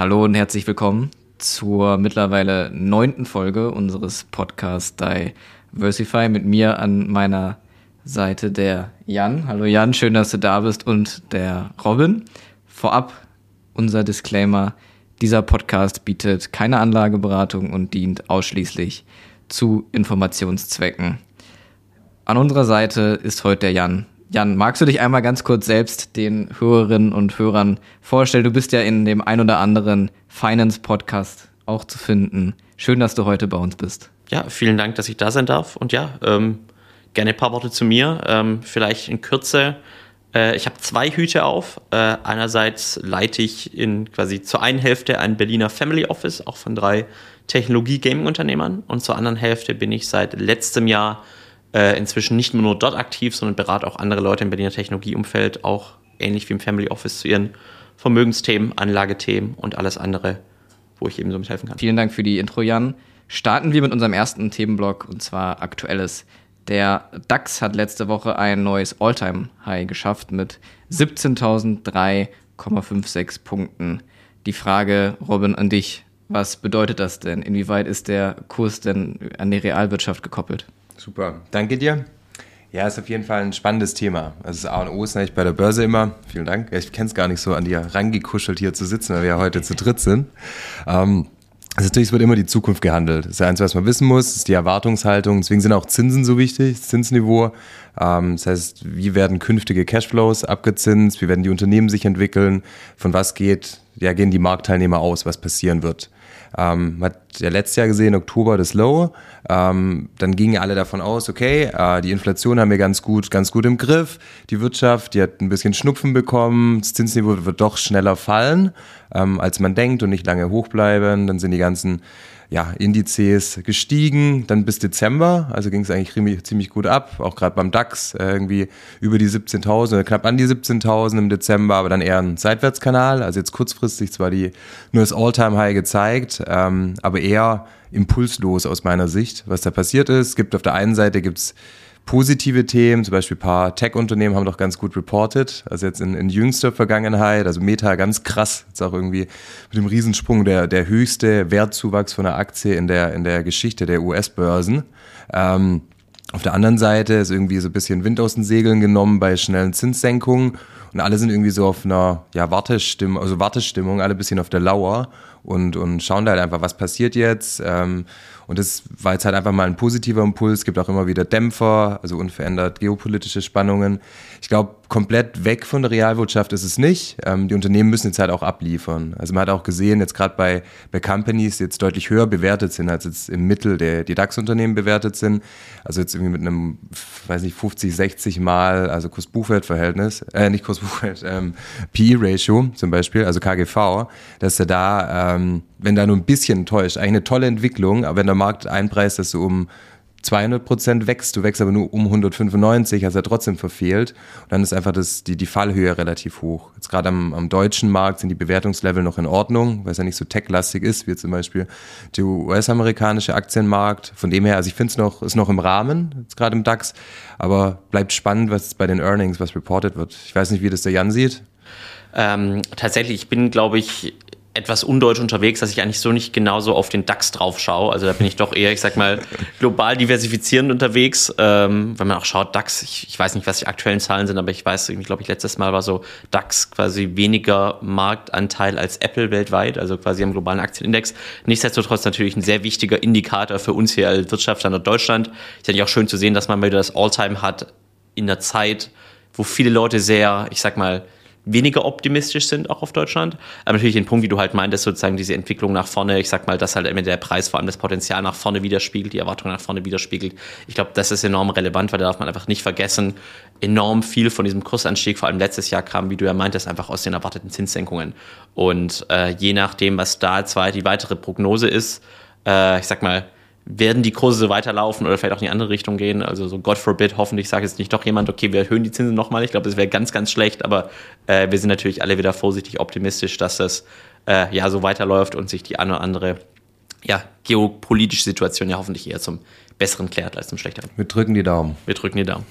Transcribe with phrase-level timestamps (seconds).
[0.00, 7.58] Hallo und herzlich willkommen zur mittlerweile neunten Folge unseres Podcasts Diversify mit mir an meiner
[8.06, 9.46] Seite der Jan.
[9.46, 12.24] Hallo Jan, schön, dass du da bist und der Robin.
[12.64, 13.12] Vorab
[13.74, 14.72] unser Disclaimer.
[15.20, 19.04] Dieser Podcast bietet keine Anlageberatung und dient ausschließlich
[19.50, 21.18] zu Informationszwecken.
[22.24, 24.06] An unserer Seite ist heute der Jan.
[24.32, 28.44] Jan, magst du dich einmal ganz kurz selbst den Hörerinnen und Hörern vorstellen?
[28.44, 32.54] Du bist ja in dem ein oder anderen Finance-Podcast auch zu finden.
[32.76, 34.08] Schön, dass du heute bei uns bist.
[34.30, 35.74] Ja, vielen Dank, dass ich da sein darf.
[35.74, 36.60] Und ja, ähm,
[37.12, 38.20] gerne ein paar Worte zu mir.
[38.24, 39.74] Ähm, vielleicht in Kürze.
[40.32, 41.80] Äh, ich habe zwei Hüte auf.
[41.90, 46.76] Äh, einerseits leite ich in quasi zur einen Hälfte ein Berliner Family Office, auch von
[46.76, 47.04] drei
[47.48, 48.84] Technologie-Gaming-Unternehmern.
[48.86, 51.24] Und zur anderen Hälfte bin ich seit letztem Jahr
[51.72, 55.94] äh, inzwischen nicht nur dort aktiv, sondern berate auch andere Leute im Berliner Technologieumfeld, auch
[56.18, 57.50] ähnlich wie im Family Office zu ihren
[57.96, 60.40] Vermögensthemen, Anlagethemen und alles andere,
[60.98, 61.78] wo ich eben so mithelfen kann.
[61.78, 62.94] Vielen Dank für die Intro, Jan.
[63.28, 66.26] Starten wir mit unserem ersten Themenblock und zwar Aktuelles.
[66.66, 70.58] Der DAX hat letzte Woche ein neues All-Time-High geschafft mit
[70.90, 74.02] 17.003,56 Punkten.
[74.46, 76.04] Die Frage, Robin, an dich.
[76.28, 77.42] Was bedeutet das denn?
[77.42, 80.66] Inwieweit ist der Kurs denn an die Realwirtschaft gekoppelt?
[81.00, 82.04] Super, danke dir.
[82.72, 84.34] Ja, ist auf jeden Fall ein spannendes Thema.
[84.42, 86.16] Also das A und O ist eigentlich bei der Börse immer.
[86.28, 86.70] Vielen Dank.
[86.72, 89.38] Ich kenne es gar nicht so, an dir rangekuschelt hier zu sitzen, weil wir ja
[89.38, 90.26] heute zu dritt sind.
[90.86, 91.28] Ähm,
[91.74, 93.24] also natürlich, es wird immer die Zukunft gehandelt.
[93.24, 95.40] Das ist ja eins, was man wissen muss, ist die Erwartungshaltung.
[95.40, 97.54] Deswegen sind auch Zinsen so wichtig, das Zinsniveau.
[97.98, 101.22] Ähm, das heißt, wie werden künftige Cashflows abgezinst?
[101.22, 102.62] Wie werden die Unternehmen sich entwickeln?
[102.98, 106.10] Von was geht, ja, gehen die Marktteilnehmer aus, was passieren wird?
[106.56, 109.12] Ähm, man hat ja letztes Jahr gesehen, Oktober das Low.
[109.48, 113.52] Ähm, dann gingen alle davon aus, okay, äh, die Inflation haben wir ganz gut, ganz
[113.52, 114.18] gut im Griff.
[114.50, 116.80] Die Wirtschaft, die hat ein bisschen Schnupfen bekommen.
[116.80, 118.72] Das Zinsniveau wird doch schneller fallen,
[119.14, 121.26] ähm, als man denkt und nicht lange hoch bleiben.
[121.26, 122.02] Dann sind die ganzen
[122.50, 127.54] ja, Indizes gestiegen, dann bis Dezember, also ging es eigentlich ziemlich gut ab, auch gerade
[127.54, 128.68] beim DAX äh, irgendwie
[129.00, 133.38] über die 17.000, knapp an die 17.000 im Dezember, aber dann eher ein Seitwärtskanal, also
[133.38, 134.50] jetzt kurzfristig zwar die
[134.90, 140.28] nur das All-Time-High gezeigt, ähm, aber eher impulslos aus meiner Sicht, was da passiert ist.
[140.28, 141.54] Es gibt auf der einen Seite gibt's
[142.10, 146.14] positive Themen, zum Beispiel ein paar Tech-Unternehmen haben doch ganz gut reported, also jetzt in,
[146.14, 149.28] in jüngster Vergangenheit, also Meta ganz krass, jetzt auch irgendwie
[149.70, 153.86] mit dem Riesensprung der, der höchste Wertzuwachs von einer Aktie in der, in der Geschichte
[153.86, 154.82] der US-Börsen.
[155.32, 155.82] Ähm,
[156.32, 159.36] auf der anderen Seite ist irgendwie so ein bisschen Wind aus den Segeln genommen bei
[159.36, 160.58] schnellen Zinssenkungen
[160.92, 164.48] und alle sind irgendwie so auf einer ja, Wartestimmung, also Wartestimmung, alle ein bisschen auf
[164.48, 165.10] der Lauer
[165.44, 167.62] und, und schauen da halt einfach, was passiert jetzt.
[167.64, 168.04] Ähm,
[168.50, 170.58] und das war jetzt halt einfach mal ein positiver Impuls.
[170.58, 174.00] Es gibt auch immer wieder Dämpfer, also unverändert geopolitische Spannungen.
[174.42, 177.18] Ich glaube, komplett weg von der Realwirtschaft ist es nicht.
[177.24, 179.14] Ähm, die Unternehmen müssen jetzt halt auch abliefern.
[179.18, 182.72] Also man hat auch gesehen, jetzt gerade bei, bei Companies, die jetzt deutlich höher bewertet
[182.72, 185.42] sind, als jetzt im Mittel der die DAX-Unternehmen bewertet sind.
[185.84, 186.78] Also jetzt irgendwie mit einem,
[187.26, 191.54] weiß nicht, 50, 60 Mal, also Kurs-Buchwert-Verhältnis, äh, nicht Kurs-Buchwert, ähm,
[191.92, 194.08] PE-Ratio zum Beispiel, also KGV,
[194.38, 198.16] dass er da, ähm, wenn da nur ein bisschen täuscht, eigentlich eine tolle Entwicklung, aber
[198.16, 199.68] wenn der Markt einpreist, dass du um
[200.22, 204.14] 200 Prozent wächst, du wächst aber nur um 195, hast er trotzdem verfehlt.
[204.42, 206.70] Und dann ist einfach das, die, die Fallhöhe relativ hoch.
[206.74, 210.04] Jetzt gerade am, am deutschen Markt sind die Bewertungslevel noch in Ordnung, weil es ja
[210.04, 211.66] nicht so tech-lastig ist, wie zum Beispiel
[212.16, 214.12] der US-amerikanische Aktienmarkt.
[214.14, 216.64] Von dem her, also ich finde es noch, ist noch im Rahmen, jetzt gerade im
[216.64, 216.92] DAX,
[217.38, 220.16] aber bleibt spannend, was bei den Earnings, was reported wird.
[220.26, 221.42] Ich weiß nicht, wie das der Jan sieht.
[222.14, 224.14] Ähm, tatsächlich, ich bin, glaube ich,
[224.52, 227.92] etwas undeutsch unterwegs, dass ich eigentlich so nicht genauso auf den DAX drauf schaue.
[227.92, 229.20] Also da bin ich doch eher, ich sag mal,
[229.60, 231.32] global diversifizierend unterwegs.
[231.38, 234.38] Ähm, wenn man auch schaut, DAX, ich, ich, weiß nicht, was die aktuellen Zahlen sind,
[234.38, 236.02] aber ich weiß, ich glaube, ich letztes Mal war so
[236.32, 241.14] DAX quasi weniger Marktanteil als Apple weltweit, also quasi am globalen Aktienindex.
[241.46, 245.30] Nichtsdestotrotz natürlich ein sehr wichtiger Indikator für uns hier als Wirtschaftsstandort Deutschland.
[245.58, 247.72] Ist ja nicht auch schön zu sehen, dass man wieder das Alltime hat
[248.16, 248.90] in der Zeit,
[249.32, 251.04] wo viele Leute sehr, ich sag mal,
[251.52, 253.36] weniger optimistisch sind, auch auf Deutschland.
[253.64, 256.46] Aber natürlich den Punkt, wie du halt meintest, sozusagen diese Entwicklung nach vorne, ich sag
[256.46, 259.52] mal, dass halt immer der Preis vor allem das Potenzial nach vorne widerspiegelt, die Erwartungen
[259.52, 260.34] nach vorne widerspiegelt.
[260.66, 263.14] Ich glaube, das ist enorm relevant, weil da darf man einfach nicht vergessen,
[263.60, 266.88] enorm viel von diesem Kursanstieg, vor allem letztes Jahr, kam, wie du ja meintest, einfach
[266.88, 268.14] aus den erwarteten Zinssenkungen.
[268.54, 272.02] Und äh, je nachdem, was da zwar die weitere Prognose ist,
[272.46, 273.26] äh, ich sag mal,
[273.64, 276.22] werden die Kurse so weiterlaufen oder vielleicht auch in die andere Richtung gehen.
[276.22, 279.14] Also so God forbid, hoffentlich sagt jetzt nicht doch jemand, okay, wir erhöhen die Zinsen
[279.14, 279.44] nochmal.
[279.44, 280.90] Ich glaube, das wäre ganz, ganz schlecht, aber
[281.26, 283.84] äh, wir sind natürlich alle wieder vorsichtig optimistisch, dass das
[284.26, 286.36] äh, ja so weiterläuft und sich die eine oder andere
[287.02, 289.40] ja, geopolitische Situation ja hoffentlich eher zum
[289.78, 290.90] Besseren klärt als zum Schlechteren.
[290.96, 291.76] Wir drücken die Daumen.
[291.86, 292.44] Wir drücken die Daumen.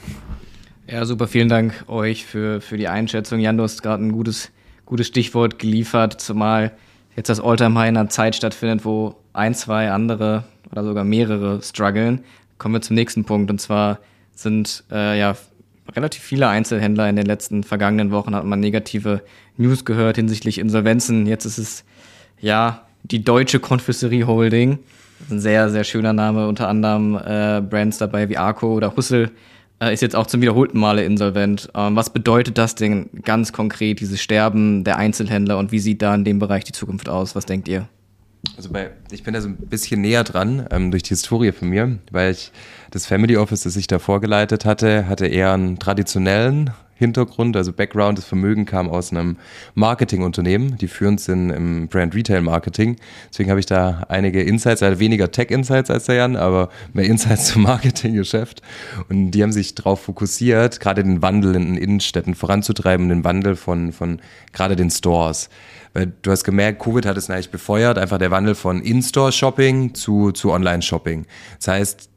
[0.88, 1.28] Ja, super.
[1.28, 3.40] Vielen Dank euch für, für die Einschätzung.
[3.40, 4.50] Jan, du hast gerade ein gutes,
[4.86, 6.72] gutes Stichwort geliefert, zumal
[7.16, 12.24] jetzt das Alltime-High in einer Zeit stattfindet, wo ein, zwei andere oder sogar mehrere strugglen,
[12.58, 13.50] kommen wir zum nächsten Punkt.
[13.50, 14.00] Und zwar
[14.36, 15.36] sind äh, ja
[15.96, 19.22] relativ viele Einzelhändler in den letzten vergangenen Wochen hat man negative
[19.58, 21.26] News gehört hinsichtlich Insolvenzen.
[21.26, 21.84] Jetzt ist es
[22.40, 24.80] ja die deutsche Konfessorie Holding.
[25.30, 29.32] Ein sehr, sehr schöner Name, unter anderem äh, Brands dabei wie Arco oder Hussel
[29.82, 31.70] äh, ist jetzt auch zum wiederholten Male insolvent.
[31.76, 36.16] Ähm, was bedeutet das denn ganz konkret, dieses Sterben der Einzelhändler und wie sieht da
[36.16, 37.36] in dem Bereich die Zukunft aus?
[37.36, 37.90] Was denkt ihr?
[38.60, 41.70] Also bei, ich bin da so ein bisschen näher dran ähm, durch die Historie von
[41.70, 42.52] mir, weil ich
[42.92, 48.18] das Family Office, das ich da vorgeleitet hatte, hatte eher einen traditionellen Hintergrund, also Background,
[48.18, 49.38] das Vermögen kam aus einem
[49.76, 52.98] Marketingunternehmen, die führend sind im Brand Retail Marketing.
[53.30, 57.46] Deswegen habe ich da einige Insights, also weniger Tech-Insights als der Jan, aber mehr Insights
[57.54, 58.62] zum Marketinggeschäft.
[59.08, 63.56] Und die haben sich darauf fokussiert, gerade den Wandel in den Innenstädten voranzutreiben, den Wandel
[63.56, 64.20] von, von
[64.52, 65.50] gerade den Stores.
[65.94, 70.32] Weil du hast gemerkt, Covid hat es eigentlich befeuert, einfach der Wandel von In-Store-Shopping zu,
[70.32, 71.26] zu Online-Shopping.
[71.58, 72.10] Das heißt,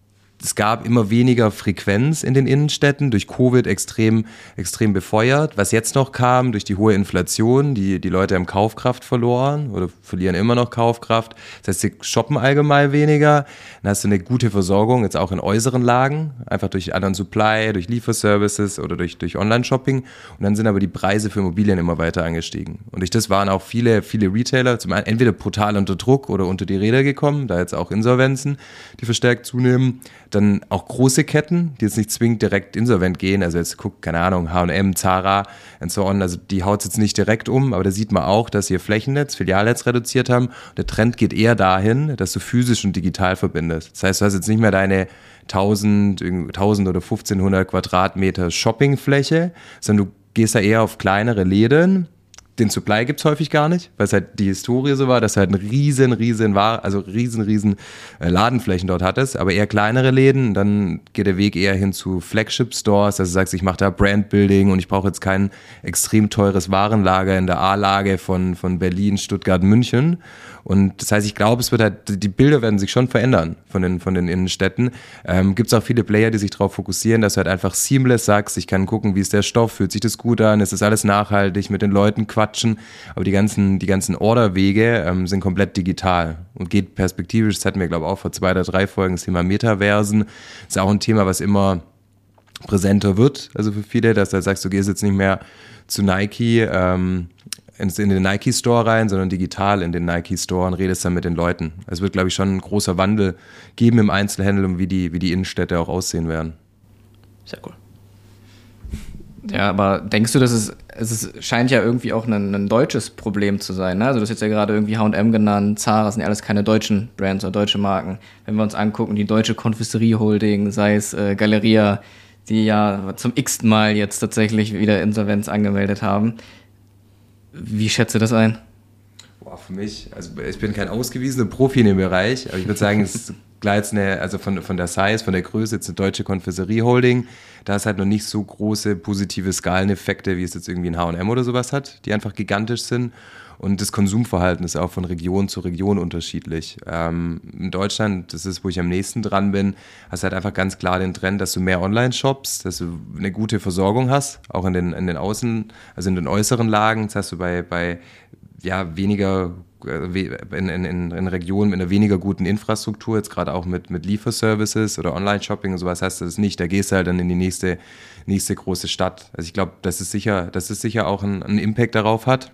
[0.44, 4.24] es gab immer weniger Frequenz in den Innenstädten, durch Covid extrem,
[4.56, 5.56] extrem befeuert.
[5.56, 9.88] Was jetzt noch kam, durch die hohe Inflation, die, die Leute haben Kaufkraft verloren oder
[10.02, 11.34] verlieren immer noch Kaufkraft.
[11.62, 13.46] Das heißt, sie shoppen allgemein weniger.
[13.82, 17.72] Dann hast du eine gute Versorgung, jetzt auch in äußeren Lagen, einfach durch anderen Supply,
[17.72, 19.98] durch Lieferservices oder durch, durch Online-Shopping.
[20.00, 20.06] Und
[20.40, 22.80] dann sind aber die Preise für Immobilien immer weiter angestiegen.
[22.90, 26.46] Und durch das waren auch viele, viele Retailer zum einen entweder brutal unter Druck oder
[26.46, 28.56] unter die Räder gekommen, da jetzt auch Insolvenzen,
[29.00, 30.00] die verstärkt zunehmen
[30.34, 33.42] dann auch große Ketten, die jetzt nicht zwingend direkt insolvent gehen.
[33.42, 35.44] Also jetzt guckt, keine Ahnung, H&M, Zara
[35.80, 36.22] und so on.
[36.22, 38.80] Also die haut jetzt nicht direkt um, aber da sieht man auch, dass sie ihr
[38.80, 40.48] Flächennetz, Filialnetz reduziert haben.
[40.76, 43.92] Der Trend geht eher dahin, dass du physisch und digital verbindest.
[43.92, 45.06] Das heißt, du hast jetzt nicht mehr deine
[45.42, 52.08] 1000, 1000 oder 1500 Quadratmeter Shoppingfläche, sondern du gehst da eher auf kleinere Läden,
[52.58, 55.34] den Supply gibt es häufig gar nicht, weil es halt die Historie so war, dass
[55.34, 57.76] du halt ein riesen, riesen, also riesen, riesen
[58.20, 60.52] äh, Ladenflächen dort hattest, aber eher kleinere Läden.
[60.52, 64.70] Dann geht der Weg eher hin zu Flagship-Stores, dass du sagst, ich mache da Brandbuilding
[64.70, 65.50] und ich brauche jetzt kein
[65.82, 70.18] extrem teures Warenlager in der A-Lage von, von Berlin, Stuttgart, München.
[70.64, 73.82] Und das heißt, ich glaube, es wird halt, die Bilder werden sich schon verändern von
[73.82, 74.90] den, von den Innenstädten.
[75.24, 78.24] Ähm, Gibt es auch viele Player, die sich darauf fokussieren, dass du halt einfach seamless
[78.24, 80.82] sagst, ich kann gucken, wie ist der Stoff, fühlt sich das gut an, ist das
[80.82, 82.78] alles nachhaltig, mit den Leuten quatschen.
[83.14, 87.80] Aber die ganzen, die ganzen Orderwege ähm, sind komplett digital und geht perspektivisch, das hatten
[87.80, 90.20] wir, glaube ich, auch vor zwei oder drei Folgen, das Thema Metaversen.
[90.20, 91.82] Das ist auch ein Thema, was immer
[92.66, 95.40] präsenter wird, also für viele, dass du halt sagst, du gehst jetzt nicht mehr
[95.88, 97.28] zu Nike ähm,
[97.82, 101.24] in den Nike Store rein, sondern digital in den Nike Store und redest dann mit
[101.24, 101.72] den Leuten.
[101.86, 103.34] Es wird, glaube ich, schon ein großer Wandel
[103.76, 106.54] geben im Einzelhandel und wie die, wie die Innenstädte auch aussehen werden.
[107.44, 107.72] Sehr cool.
[109.50, 113.58] Ja, aber denkst du, dass es, es scheint ja irgendwie auch ein, ein deutsches Problem
[113.58, 113.98] zu sein.
[113.98, 114.06] Ne?
[114.06, 116.62] Also du hast jetzt ja gerade irgendwie H&M genannt, Zara, das sind ja alles keine
[116.62, 118.18] deutschen Brands oder deutsche Marken.
[118.46, 122.00] Wenn wir uns angucken, die deutsche Konfessorie Holding, sei es äh, Galeria,
[122.48, 126.34] die ja zum x Mal jetzt tatsächlich wieder Insolvenz angemeldet haben.
[127.52, 128.58] Wie schätze das ein?
[129.40, 132.78] Boah, für mich, also ich bin kein ausgewiesener Profi in dem Bereich, aber ich würde
[132.78, 133.34] sagen, es ist
[133.64, 137.26] eine, also von, von der Size, von der Größe, jetzt eine deutsche Konfessorie-Holding.
[137.64, 141.28] Da ist halt noch nicht so große positive Skaleneffekte, wie es jetzt irgendwie ein HM
[141.28, 143.12] oder sowas hat, die einfach gigantisch sind.
[143.62, 146.78] Und das Konsumverhalten ist auch von Region zu Region unterschiedlich.
[146.84, 149.76] Ähm, in Deutschland, das ist, wo ich am nächsten dran bin,
[150.10, 152.98] hast du halt einfach ganz klar den Trend, dass du mehr online shops, dass du
[153.16, 157.06] eine gute Versorgung hast, auch in den, in den Außen, also in den äußeren Lagen.
[157.06, 158.00] Das hast du bei, bei
[158.62, 159.52] ja, weniger
[159.86, 164.04] äh, in, in, in Regionen mit einer weniger guten Infrastruktur, jetzt gerade auch mit, mit
[164.04, 166.58] Lieferservices oder Online-Shopping und sowas heißt das nicht.
[166.58, 167.78] Da gehst du halt dann in die nächste,
[168.26, 169.30] nächste große Stadt.
[169.34, 172.50] Also ich glaube, dass es sicher, dass es sicher auch einen Impact darauf hat.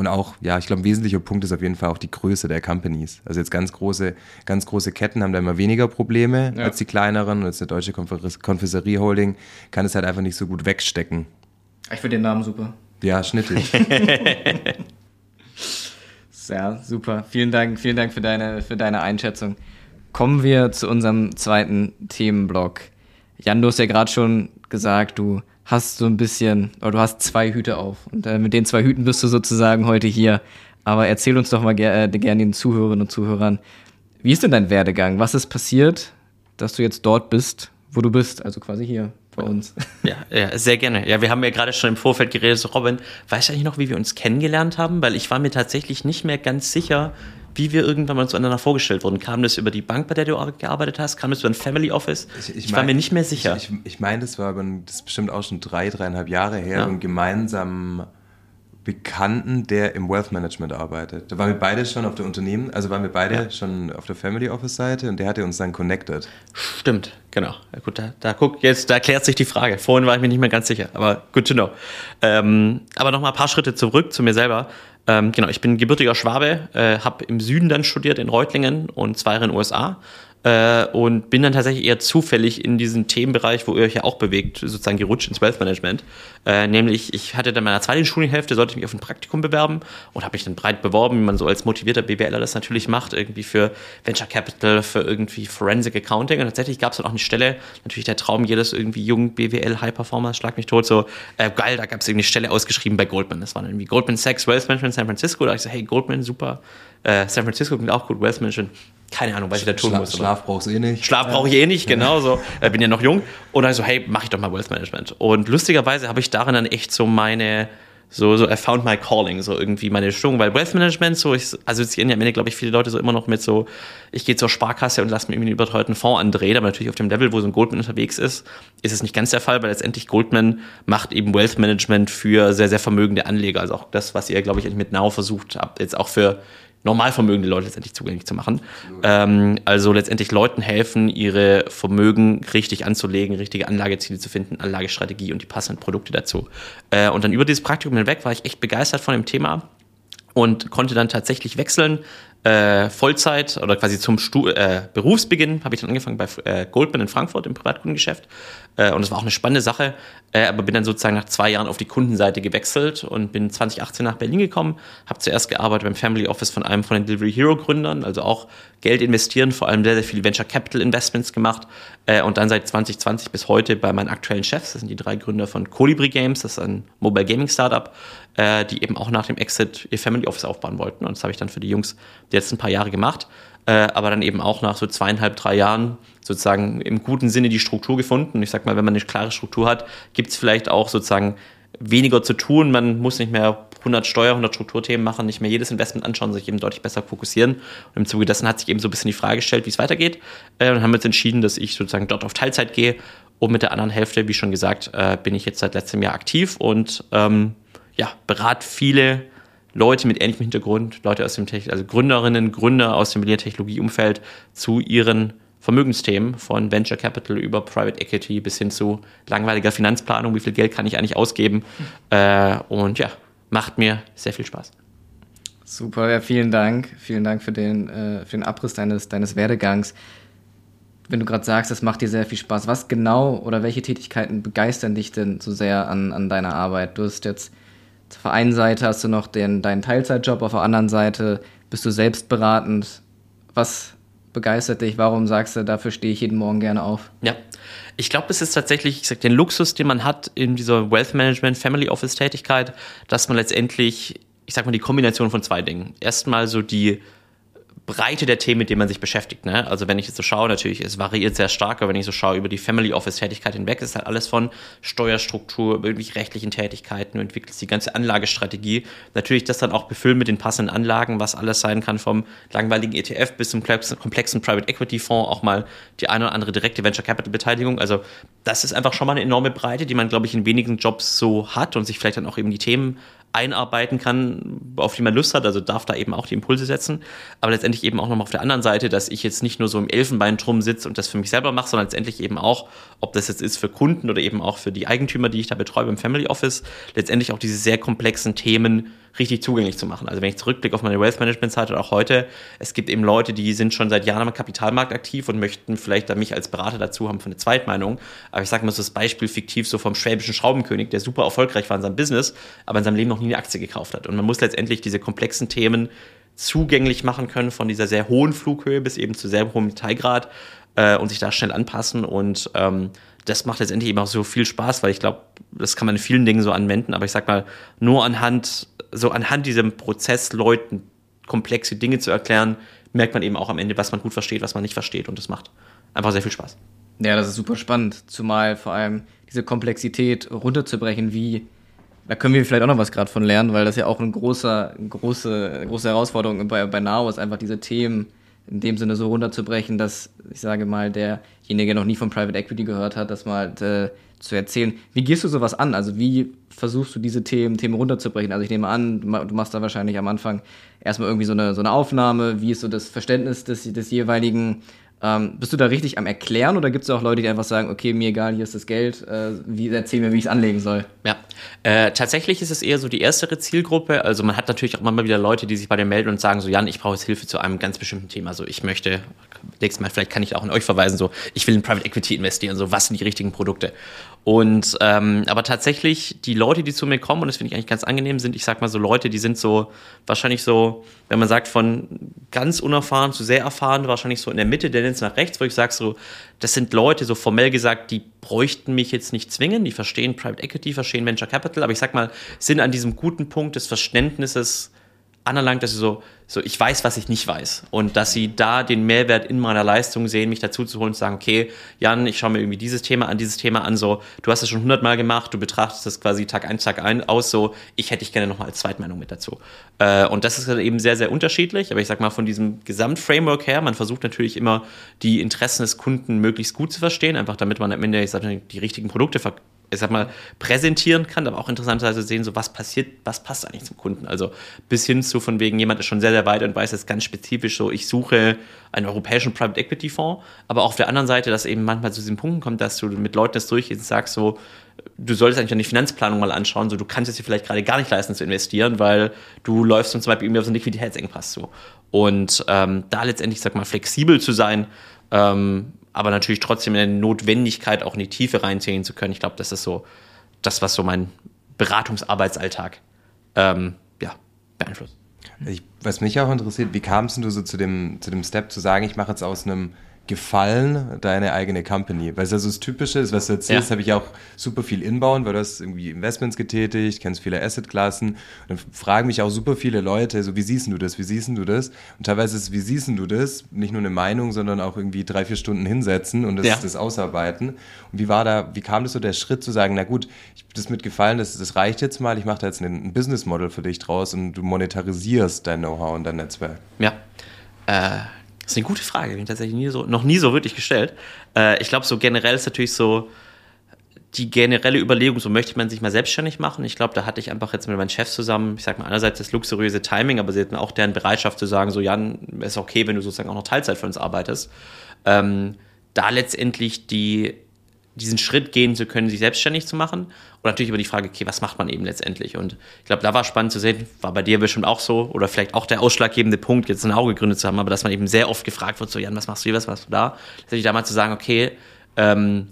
[0.00, 2.48] Und auch, ja, ich glaube, ein wesentlicher Punkt ist auf jeden Fall auch die Größe
[2.48, 3.20] der Companies.
[3.26, 4.14] Also jetzt ganz große,
[4.46, 6.64] ganz große Ketten haben da immer weniger Probleme ja.
[6.64, 7.40] als die kleineren.
[7.40, 9.36] Und jetzt eine deutsche Konfessorie Holding
[9.72, 11.26] kann es halt einfach nicht so gut wegstecken.
[11.92, 12.72] Ich finde den Namen super.
[13.02, 13.70] Ja, schnittig.
[16.48, 17.26] ja, super.
[17.28, 19.56] Vielen Dank, vielen Dank für deine, für deine Einschätzung.
[20.14, 22.80] Kommen wir zu unserem zweiten Themenblock.
[23.36, 27.22] Jan, du hast ja gerade schon gesagt, du hast so ein bisschen, oder du hast
[27.22, 28.06] zwei Hüte auf.
[28.10, 30.40] Und äh, mit den zwei Hüten bist du sozusagen heute hier.
[30.84, 33.58] Aber erzähl uns doch mal ger äh, gerne den Zuhörerinnen und Zuhörern,
[34.22, 35.18] wie ist denn dein Werdegang?
[35.18, 36.12] Was ist passiert,
[36.56, 38.44] dass du jetzt dort bist, wo du bist?
[38.44, 39.74] Also quasi hier bei uns.
[40.02, 41.06] Ja, ja, sehr gerne.
[41.06, 42.98] Ja, wir haben ja gerade schon im Vorfeld geredet, Robin,
[43.28, 45.02] weißt du eigentlich noch, wie wir uns kennengelernt haben?
[45.02, 47.12] Weil ich war mir tatsächlich nicht mehr ganz sicher,
[47.54, 49.18] wie wir irgendwann mal zueinander vorgestellt wurden.
[49.18, 51.16] Kam das über die Bank, bei der du gearbeitet hast?
[51.16, 52.28] Kam das über ein Family Office?
[52.38, 53.56] Ich, ich, ich war mir nicht mehr sicher.
[53.56, 56.80] Ich, ich, meine, das war aber das ist bestimmt auch schon drei, dreieinhalb Jahre her
[56.80, 56.84] ja.
[56.86, 58.06] und gemeinsam
[58.84, 61.30] Bekannten, der im Wealth Management arbeitet.
[61.30, 63.50] Da waren wir beide schon auf der Unternehmen, also waren wir beide ja.
[63.50, 66.28] schon auf der Family Office Seite und der hatte uns dann connected.
[66.54, 67.54] Stimmt, genau.
[67.84, 69.76] Gut, da, da guck jetzt, da klärt sich die Frage.
[69.78, 71.70] Vorhin war ich mir nicht mehr ganz sicher, aber good to know.
[72.22, 74.68] Ähm, aber noch mal ein paar Schritte zurück zu mir selber.
[75.06, 79.18] Ähm, genau, ich bin gebürtiger Schwabe, äh, habe im Süden dann studiert in Reutlingen und
[79.18, 79.98] zwei Jahre in den USA
[80.42, 84.16] äh, und bin dann tatsächlich eher zufällig in diesen Themenbereich, wo ihr euch ja auch
[84.16, 86.02] bewegt, sozusagen gerutscht ins Wealth Management.
[86.46, 89.80] Äh, nämlich, ich hatte dann meiner zweiten Studienhälfte, sollte ich mich auf ein Praktikum bewerben
[90.14, 93.12] und habe mich dann breit beworben, wie man so als motivierter BWLer das natürlich macht,
[93.12, 93.72] irgendwie für
[94.04, 96.40] Venture Capital, für irgendwie Forensic Accounting.
[96.40, 99.82] Und tatsächlich gab es dann auch eine Stelle, natürlich der Traum jedes irgendwie jungen BWL
[99.82, 101.04] High Performers, schlag mich tot, so
[101.36, 103.40] äh, geil, da gab es irgendwie eine Stelle ausgeschrieben bei Goldman.
[103.40, 105.44] Das war dann irgendwie Goldman Sachs Wealth Management San Francisco.
[105.44, 106.62] Da habe ich so, hey, Goldman, super.
[107.02, 108.70] Äh, San Francisco klingt auch gut, Wealth Management
[109.10, 110.16] keine Ahnung, was ich da tun Schla muss.
[110.16, 111.04] Schlaf brauchst du eh nicht.
[111.04, 112.40] Schlaf brauche ich eh nicht, genau so.
[112.60, 113.22] Äh, bin ja noch jung.
[113.52, 115.14] Und dann so, hey, mach ich doch mal Wealth Management.
[115.18, 117.68] Und lustigerweise habe ich darin dann echt so meine,
[118.12, 121.56] so, so, I found my calling, so irgendwie meine Stimmung, weil Wealth Management, so, ich
[121.64, 123.66] assoziieren ja am Ende, glaube ich, viele Leute so immer noch mit so,
[124.10, 126.96] ich gehe zur Sparkasse und lasse mir irgendwie einen überteuerten Fonds andrehen, aber natürlich auf
[126.96, 128.44] dem Level, wo so ein Goldman unterwegs ist,
[128.82, 132.68] ist es nicht ganz der Fall, weil letztendlich Goldman macht eben Wealth Management für sehr,
[132.68, 135.96] sehr vermögende Anleger, also auch das, was ihr, glaube ich, mit Now versucht habt, jetzt
[135.96, 136.42] auch für
[136.82, 138.60] Normalvermögen die Leute letztendlich zugänglich zu machen.
[139.02, 145.42] Ähm, also letztendlich Leuten helfen, ihre Vermögen richtig anzulegen, richtige Anlageziele zu finden, Anlagestrategie und
[145.42, 146.48] die passenden Produkte dazu.
[146.90, 149.68] Äh, und dann über dieses Praktikum hinweg war ich echt begeistert von dem Thema
[150.32, 151.98] und konnte dann tatsächlich wechseln
[152.42, 157.02] äh, Vollzeit oder quasi zum Stu äh, Berufsbeginn habe ich dann angefangen bei äh, Goldman
[157.02, 158.28] in Frankfurt im Privatkundengeschäft.
[158.76, 159.94] Äh, und es war auch eine spannende Sache,
[160.32, 164.04] äh, aber bin dann sozusagen nach zwei Jahren auf die Kundenseite gewechselt und bin 2018
[164.04, 164.78] nach Berlin gekommen.
[165.06, 168.46] Habe zuerst gearbeitet beim Family Office von einem von den Delivery Hero Gründern, also auch
[168.80, 171.66] Geld investieren, vor allem sehr, sehr viele Venture Capital Investments gemacht.
[172.06, 175.16] Äh, und dann seit 2020 bis heute bei meinen aktuellen Chefs, das sind die drei
[175.16, 177.92] Gründer von Colibri Games, das ist ein Mobile Gaming Startup,
[178.36, 181.04] äh, die eben auch nach dem Exit ihr Family Office aufbauen wollten.
[181.06, 181.96] Und das habe ich dann für die Jungs
[182.30, 183.26] die letzten paar Jahre gemacht,
[183.66, 187.58] äh, aber dann eben auch nach so zweieinhalb, drei Jahren sozusagen im guten Sinne die
[187.58, 188.42] Struktur gefunden.
[188.42, 191.36] Ich sag mal, wenn man eine klare Struktur hat, gibt es vielleicht auch sozusagen
[191.78, 192.70] weniger zu tun.
[192.70, 196.46] Man muss nicht mehr 100 Steuer, 100 Strukturthemen machen, nicht mehr jedes Investment anschauen, sich
[196.48, 197.54] eben deutlich besser fokussieren.
[197.54, 199.78] Und im Zuge dessen hat sich eben so ein bisschen die Frage gestellt, wie es
[199.78, 200.18] weitergeht.
[200.58, 202.96] Äh, und haben jetzt entschieden, dass ich sozusagen dort auf Teilzeit gehe.
[203.38, 206.12] Und mit der anderen Hälfte, wie schon gesagt, äh, bin ich jetzt seit letztem Jahr
[206.12, 207.54] aktiv und ähm,
[207.96, 209.22] ja, berate viele
[209.72, 214.20] Leute mit ähnlichem Hintergrund, Leute aus dem Technik, also Gründerinnen, Gründer aus dem Technologieumfeld
[214.52, 220.40] zu ihren Vermögensthemen von Venture Capital über Private Equity bis hin zu langweiliger Finanzplanung, wie
[220.40, 221.64] viel Geld kann ich eigentlich ausgeben.
[222.08, 223.10] Äh, und ja,
[223.50, 224.72] macht mir sehr viel Spaß.
[225.64, 226.88] Super, ja, vielen Dank.
[226.98, 229.94] Vielen Dank für den, äh, für den Abriss deines, deines Werdegangs.
[231.08, 234.42] Wenn du gerade sagst, es macht dir sehr viel Spaß, was genau oder welche Tätigkeiten
[234.42, 236.96] begeistern dich denn so sehr an, an deiner Arbeit?
[236.96, 237.52] Du hast jetzt
[238.16, 241.40] auf der einen Seite hast du noch den, deinen Teilzeitjob, auf der anderen Seite
[241.70, 243.02] bist du selbstberatend.
[243.54, 243.94] Was
[244.32, 244.98] begeistert dich?
[244.98, 247.10] Warum sagst du, dafür stehe ich jeden Morgen gerne auf?
[247.22, 247.34] Ja,
[247.96, 251.14] ich glaube, es ist tatsächlich, ich sag, den Luxus, den man hat in dieser Wealth
[251.14, 252.72] Management, Family Office Tätigkeit,
[253.08, 255.94] dass man letztendlich, ich sag mal, die Kombination von zwei Dingen.
[256.00, 257.02] Erstmal so die
[257.90, 259.44] Breite der Themen, mit denen man sich beschäftigt.
[259.44, 259.66] Ne?
[259.66, 262.12] Also wenn ich jetzt so schaue, natürlich, es variiert sehr stark, aber wenn ich so
[262.12, 267.18] schaue über die Family Office Tätigkeit hinweg, ist halt alles von Steuerstruktur, irgendwie rechtlichen Tätigkeiten,
[267.18, 268.84] du entwickelst die ganze Anlagestrategie.
[269.14, 272.94] Natürlich das dann auch befüllen mit den passenden Anlagen, was alles sein kann, vom langweiligen
[272.94, 275.66] ETF bis zum komplexen Private Equity Fonds, auch mal
[276.00, 277.80] die eine oder andere direkte Venture Capital Beteiligung.
[277.80, 278.02] Also
[278.44, 281.18] das ist einfach schon mal eine enorme Breite, die man, glaube ich, in wenigen Jobs
[281.18, 282.98] so hat und sich vielleicht dann auch eben die Themen
[283.32, 287.02] einarbeiten kann, auf die man Lust hat, also darf da eben auch die Impulse setzen,
[287.40, 289.78] aber letztendlich eben auch nochmal auf der anderen Seite, dass ich jetzt nicht nur so
[289.78, 292.68] im Elfenbeintrum sitze und das für mich selber mache, sondern letztendlich eben auch,
[293.00, 295.54] ob das jetzt ist für Kunden oder eben auch für die Eigentümer, die ich da
[295.54, 296.64] betreue im Family Office,
[296.96, 300.08] letztendlich auch diese sehr komplexen Themen richtig zugänglich zu machen.
[300.08, 302.26] Also wenn ich zurückblicke auf meine Wealth Management Zeit oder auch heute,
[302.58, 306.08] es gibt eben Leute, die sind schon seit Jahren am Kapitalmarkt aktiv und möchten vielleicht
[306.10, 307.98] da mich als Berater dazu haben für eine Zweitmeinung.
[308.30, 311.68] Aber ich sage mal so das Beispiel fiktiv so vom schwäbischen Schraubenkönig, der super erfolgreich
[311.68, 312.34] war in seinem Business,
[312.66, 314.06] aber in seinem Leben noch nie eine Aktie gekauft hat.
[314.06, 315.88] Und man muss letztendlich diese komplexen Themen
[316.36, 320.28] zugänglich machen können, von dieser sehr hohen Flughöhe bis eben zu sehr hohem Detailgrad
[320.76, 322.04] äh, und sich da schnell anpassen.
[322.04, 322.90] Und ähm,
[323.26, 325.20] das macht letztendlich eben auch so viel Spaß, weil ich glaube,
[325.52, 327.44] das kann man in vielen Dingen so anwenden, aber ich sag mal,
[327.78, 330.82] nur anhand so anhand diesem Prozess Leuten
[331.26, 332.56] komplexe Dinge zu erklären,
[332.92, 335.08] merkt man eben auch am Ende, was man gut versteht, was man nicht versteht.
[335.08, 335.50] Und das macht
[335.94, 336.56] einfach sehr viel Spaß.
[336.98, 338.10] Ja, das ist super spannend.
[338.10, 341.46] Zumal vor allem diese Komplexität runterzubrechen, wie,
[342.08, 344.10] da können wir vielleicht auch noch was gerade von lernen, weil das ja auch eine
[344.10, 348.08] große, große, große Herausforderung bei, bei Now ist, einfach diese Themen
[348.46, 352.64] in dem Sinne so runterzubrechen, dass ich sage mal, derjenige noch nie von Private Equity
[352.64, 354.74] gehört hat, das mal äh, zu erzählen.
[354.92, 355.74] Wie gehst du sowas an?
[355.74, 358.32] Also wie versuchst du diese Themen, Themen runterzubrechen?
[358.32, 360.42] Also ich nehme an, du machst da wahrscheinlich am Anfang
[360.80, 362.40] erstmal irgendwie so eine, so eine Aufnahme.
[362.40, 364.62] Wie ist so das Verständnis des, des jeweiligen
[365.02, 367.70] ähm, bist du da richtig am Erklären oder gibt es auch Leute, die einfach sagen,
[367.70, 370.60] okay, mir egal, hier ist das Geld, äh, wie, erzähl mir, wie ich es anlegen
[370.60, 370.84] soll?
[371.04, 371.16] Ja,
[371.62, 374.04] äh, tatsächlich ist es eher so die erstere Zielgruppe.
[374.04, 376.40] Also man hat natürlich auch immer wieder Leute, die sich bei dir melden und sagen
[376.42, 378.34] so, Jan, ich brauche jetzt Hilfe zu einem ganz bestimmten Thema.
[378.34, 379.00] So, ich möchte,
[379.60, 382.16] nächstes Mal, vielleicht kann ich auch an euch verweisen, so, ich will in Private Equity
[382.16, 383.72] investieren, so, was sind die richtigen Produkte?
[384.22, 387.66] Und ähm, aber tatsächlich die Leute, die zu mir kommen, und das finde ich eigentlich
[387.66, 389.72] ganz angenehm, sind, ich sag mal so Leute, die sind so
[390.06, 391.88] wahrscheinlich so, wenn man sagt, von
[392.30, 395.54] ganz unerfahren zu sehr erfahren, wahrscheinlich so in der Mitte, Tendenz nach rechts, wo ich
[395.54, 395.96] sage so,
[396.38, 400.42] das sind Leute, so formell gesagt, die bräuchten mich jetzt nicht zwingen, die verstehen Private
[400.42, 404.70] Equity, verstehen Venture Capital, aber ich sag mal, sind an diesem guten Punkt des Verständnisses
[405.24, 407.64] anerlangt, dass sie so, so, ich weiß, was ich nicht weiß.
[407.70, 410.94] Und dass sie da den Mehrwert in meiner Leistung sehen, mich dazu zu holen und
[410.94, 414.00] zu sagen, okay, Jan, ich schaue mir irgendwie dieses Thema an, dieses Thema an, so,
[414.22, 417.30] du hast es schon hundertmal gemacht, du betrachtest das quasi Tag ein, Tag ein aus,
[417.30, 419.38] so, ich hätte dich gerne nochmal als Zweitmeinung mit dazu.
[419.78, 422.60] Äh, und das ist halt eben sehr, sehr unterschiedlich, aber ich sag mal, von diesem
[422.64, 424.62] Gesamtframework her, man versucht natürlich immer,
[425.02, 428.22] die Interessen des Kunden möglichst gut zu verstehen, einfach damit man am Ende, ich sag,
[428.22, 430.08] die richtigen Produkte verkauft ich sag mal,
[430.38, 434.06] präsentieren kann, aber auch interessanterweise sehen, so was passiert, was passt eigentlich zum Kunden.
[434.06, 434.32] Also
[434.68, 437.04] bis hin zu von wegen, jemand ist schon sehr, sehr weit und weiß jetzt ganz
[437.04, 438.36] spezifisch so, ich suche
[438.72, 442.00] einen europäischen Private Equity Fonds, aber auch auf der anderen Seite, dass eben manchmal zu
[442.00, 444.38] diesen Punkten kommt, dass du mit Leuten das durchgehst und sagst so,
[444.98, 447.62] du solltest eigentlich an die Finanzplanung mal anschauen, so du kannst es dir vielleicht gerade
[447.62, 449.12] gar nicht leisten zu investieren, weil
[449.42, 451.48] du läufst zum Beispiel irgendwie auf so einen Liquiditätsengpass zu.
[451.90, 454.66] Und ähm, da letztendlich, sag mal, flexibel zu sein,
[455.10, 459.12] ähm, aber natürlich trotzdem in der Notwendigkeit auch in die Tiefe reinziehen zu können.
[459.12, 459.84] Ich glaube, das ist so
[460.42, 461.10] das, was so mein
[461.58, 462.80] Beratungsarbeitsalltag
[463.34, 464.14] ähm, ja,
[464.58, 464.96] beeinflusst.
[465.46, 468.60] Ich, was mich auch interessiert, wie kamst du so zu dem, zu dem Step zu
[468.60, 469.74] sagen, ich mache jetzt aus einem
[470.06, 472.16] gefallen deine eigene Company?
[472.16, 473.74] Weil es ja so das Typische ist, was du erzählst, ja.
[473.74, 474.02] habe ich auch
[474.36, 478.16] super viel inbauen, weil du hast irgendwie Investments getätigt, kennst viele Assetklassen.
[478.48, 481.44] Dann fragen mich auch super viele Leute, so wie siehst du das, wie siehst du
[481.44, 481.68] das?
[481.98, 485.24] Und teilweise ist, wie siehst du das, nicht nur eine Meinung, sondern auch irgendwie drei,
[485.24, 486.58] vier Stunden hinsetzen und das, ja.
[486.60, 487.50] das ausarbeiten.
[487.92, 490.44] Und wie war da, wie kam das so der Schritt zu sagen, na gut, ich,
[490.54, 493.26] das mit gefallen, das, das reicht jetzt mal, ich mache da jetzt ein, ein Business
[493.26, 496.58] Model für dich draus und du monetarisierst dein Know-how und dein Netzwerk.
[496.78, 496.94] Ja.
[497.66, 498.00] Äh
[498.50, 500.92] das ist eine gute Frage, die ich tatsächlich nie so, noch nie so wirklich gestellt.
[501.36, 503.08] Äh, ich glaube, so generell ist natürlich so
[504.14, 506.64] die generelle Überlegung, so möchte man sich mal selbstständig machen.
[506.64, 509.18] Ich glaube, da hatte ich einfach jetzt mit meinem Chef zusammen, ich sag mal, einerseits
[509.18, 512.88] das luxuriöse Timing, aber sie hatten auch deren Bereitschaft zu sagen, so Jan, ist okay,
[512.88, 514.50] wenn du sozusagen auch noch Teilzeit für uns arbeitest.
[515.04, 515.54] Ähm,
[515.94, 517.34] da letztendlich die
[518.00, 520.06] diesen Schritt gehen zu können, sich selbstständig zu machen.
[520.06, 522.36] Und natürlich über die Frage, okay, was macht man eben letztendlich?
[522.36, 525.28] Und ich glaube, da war spannend zu sehen, war bei dir bestimmt auch so, oder
[525.28, 528.06] vielleicht auch der ausschlaggebende Punkt, jetzt ein Auge gegründet zu haben, aber dass man eben
[528.06, 530.16] sehr oft gefragt wird, so, Jan, was machst du hier, was machst du da?
[530.38, 531.52] Letztendlich da mal zu sagen, okay,
[531.96, 532.48] ähm,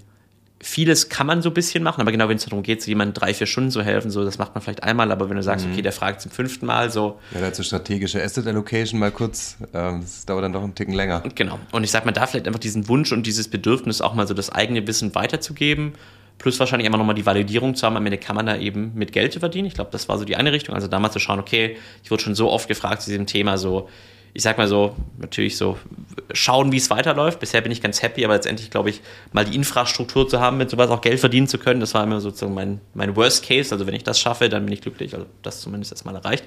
[0.60, 3.14] vieles kann man so ein bisschen machen, aber genau wenn es darum geht, so jemandem
[3.14, 5.66] drei, vier Stunden zu helfen, so, das macht man vielleicht einmal, aber wenn du sagst,
[5.66, 5.72] mhm.
[5.72, 7.18] okay, der fragt zum fünften Mal, so.
[7.32, 11.22] Ja, dazu strategische Asset Allocation mal kurz, ähm, das dauert dann doch einen Ticken länger.
[11.34, 11.58] Genau.
[11.70, 14.34] Und ich sag mal, da vielleicht einfach diesen Wunsch und dieses Bedürfnis, auch mal so
[14.34, 15.92] das eigene Wissen weiterzugeben,
[16.38, 19.12] plus wahrscheinlich immer nochmal die Validierung zu haben, am Ende kann man da eben mit
[19.12, 19.66] Geld verdienen.
[19.66, 20.74] Ich glaube, das war so die eine Richtung.
[20.74, 23.88] Also damals zu schauen, okay, ich wurde schon so oft gefragt zu diesem Thema, so,
[24.34, 25.78] ich sag mal so, natürlich so
[26.32, 27.40] schauen, wie es weiterläuft.
[27.40, 29.00] Bisher bin ich ganz happy, aber letztendlich glaube ich,
[29.32, 32.20] mal die Infrastruktur zu haben, mit sowas auch Geld verdienen zu können, das war immer
[32.20, 33.72] sozusagen mein, mein Worst Case.
[33.74, 35.14] Also wenn ich das schaffe, dann bin ich glücklich.
[35.14, 36.44] Also das zumindest erstmal erreicht.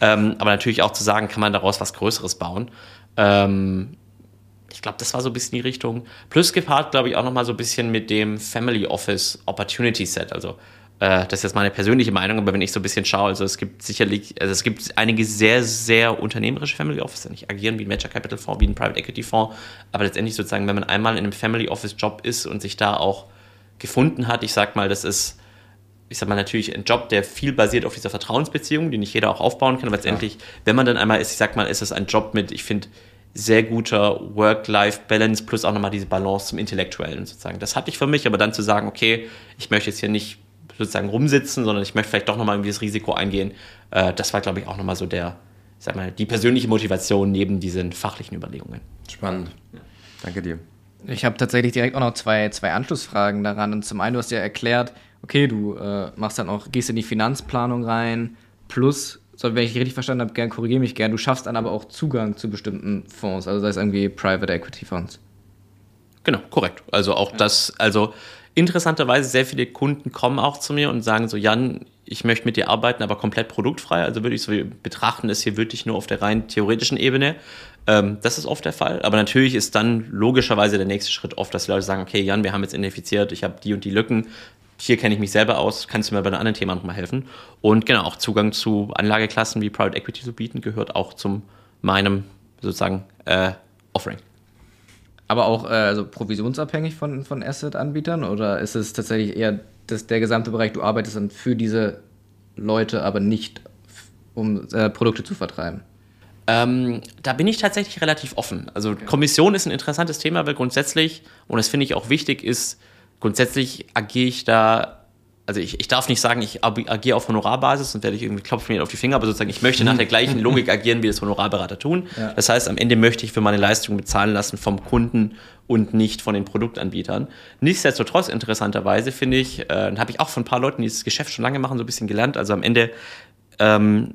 [0.00, 2.70] Ähm, aber natürlich auch zu sagen, kann man daraus was Größeres bauen.
[3.16, 3.96] Ähm,
[4.72, 6.06] ich glaube, das war so ein bisschen die Richtung.
[6.30, 10.32] Plus gepaart, glaube ich, auch nochmal so ein bisschen mit dem Family Office Opportunity Set.
[10.32, 10.56] Also
[11.02, 13.42] äh, das ist jetzt meine persönliche Meinung, aber wenn ich so ein bisschen schaue, also
[13.42, 17.76] es gibt sicherlich, also es gibt einige sehr, sehr unternehmerische Family Office, die nicht agieren
[17.80, 19.56] wie ein Venture Capital Fonds, wie ein Private Equity Fonds,
[19.90, 22.96] aber letztendlich sozusagen, wenn man einmal in einem Family Office Job ist und sich da
[22.96, 23.26] auch
[23.80, 25.40] gefunden hat, ich sag mal, das ist,
[26.08, 29.30] ich sag mal, natürlich ein Job, der viel basiert auf dieser Vertrauensbeziehung, die nicht jeder
[29.30, 31.90] auch aufbauen kann, aber letztendlich, wenn man dann einmal ist, ich sag mal, ist es
[31.90, 32.86] ein Job mit, ich finde,
[33.34, 37.58] sehr guter Work-Life-Balance plus auch nochmal diese Balance zum Intellektuellen sozusagen.
[37.58, 40.38] Das hatte ich für mich, aber dann zu sagen, okay, ich möchte jetzt hier nicht
[40.78, 43.52] sozusagen rumsitzen, sondern ich möchte vielleicht doch nochmal irgendwie das Risiko eingehen.
[43.90, 45.36] Äh, das war, glaube ich, auch nochmal so der,
[45.78, 48.80] sag mal, die persönliche Motivation neben diesen fachlichen Überlegungen.
[49.10, 49.50] Spannend.
[49.72, 49.80] Ja.
[50.22, 50.58] Danke dir.
[51.06, 53.72] Ich habe tatsächlich direkt auch noch zwei, zwei Anschlussfragen daran.
[53.72, 56.96] Und zum einen, du hast ja erklärt, okay, du äh, machst dann auch, gehst in
[56.96, 58.36] die Finanzplanung rein,
[58.68, 61.70] plus, so, wenn ich richtig verstanden habe, gern korrigiere mich gern, du schaffst dann aber
[61.70, 65.18] auch Zugang zu bestimmten Fonds, also sei es irgendwie Private Equity Fonds.
[66.24, 66.82] Genau, korrekt.
[66.92, 67.38] Also auch ja.
[67.38, 68.14] das, also
[68.54, 72.56] interessanterweise sehr viele Kunden kommen auch zu mir und sagen so, Jan, ich möchte mit
[72.56, 74.02] dir arbeiten, aber komplett produktfrei.
[74.02, 77.36] Also würde ich so betrachten, ist hier wirklich nur auf der rein theoretischen Ebene.
[77.86, 79.00] Ähm, das ist oft der Fall.
[79.02, 82.52] Aber natürlich ist dann logischerweise der nächste Schritt oft, dass Leute sagen, okay, Jan, wir
[82.52, 84.28] haben jetzt identifiziert, ich habe die und die Lücken,
[84.78, 87.28] hier kenne ich mich selber aus, kannst du mir bei einem anderen Thema nochmal helfen?
[87.60, 91.42] Und genau, auch Zugang zu Anlageklassen wie Private Equity zu bieten, gehört auch zum
[91.82, 92.24] meinem
[92.60, 93.52] sozusagen äh,
[93.92, 94.18] Offering.
[95.32, 100.20] Aber auch äh, also provisionsabhängig von, von Asset-Anbietern oder ist es tatsächlich eher das, der
[100.20, 102.02] gesamte Bereich, du arbeitest dann für diese
[102.54, 103.62] Leute, aber nicht
[104.34, 105.80] um äh, Produkte zu vertreiben?
[106.46, 108.70] Ähm, da bin ich tatsächlich relativ offen.
[108.74, 109.06] Also okay.
[109.06, 112.78] Kommission ist ein interessantes Thema, weil grundsätzlich, und das finde ich auch wichtig, ist,
[113.18, 115.01] grundsätzlich agiere ich da
[115.52, 118.74] also ich, ich darf nicht sagen, ich agiere auf Honorarbasis, sonst werde ich irgendwie klopfen
[118.74, 121.20] mir auf die Finger, aber sozusagen, ich möchte nach der gleichen Logik agieren, wie das
[121.20, 122.08] Honorarberater tun.
[122.16, 122.32] Ja.
[122.32, 125.36] Das heißt, am Ende möchte ich für meine Leistung bezahlen lassen vom Kunden
[125.66, 127.28] und nicht von den Produktanbietern.
[127.60, 131.30] Nichtsdestotrotz, interessanterweise, finde ich, äh, habe ich auch von ein paar Leuten, die dieses Geschäft
[131.30, 132.38] schon lange machen, so ein bisschen gelernt.
[132.38, 132.90] Also am Ende
[133.58, 134.14] ähm,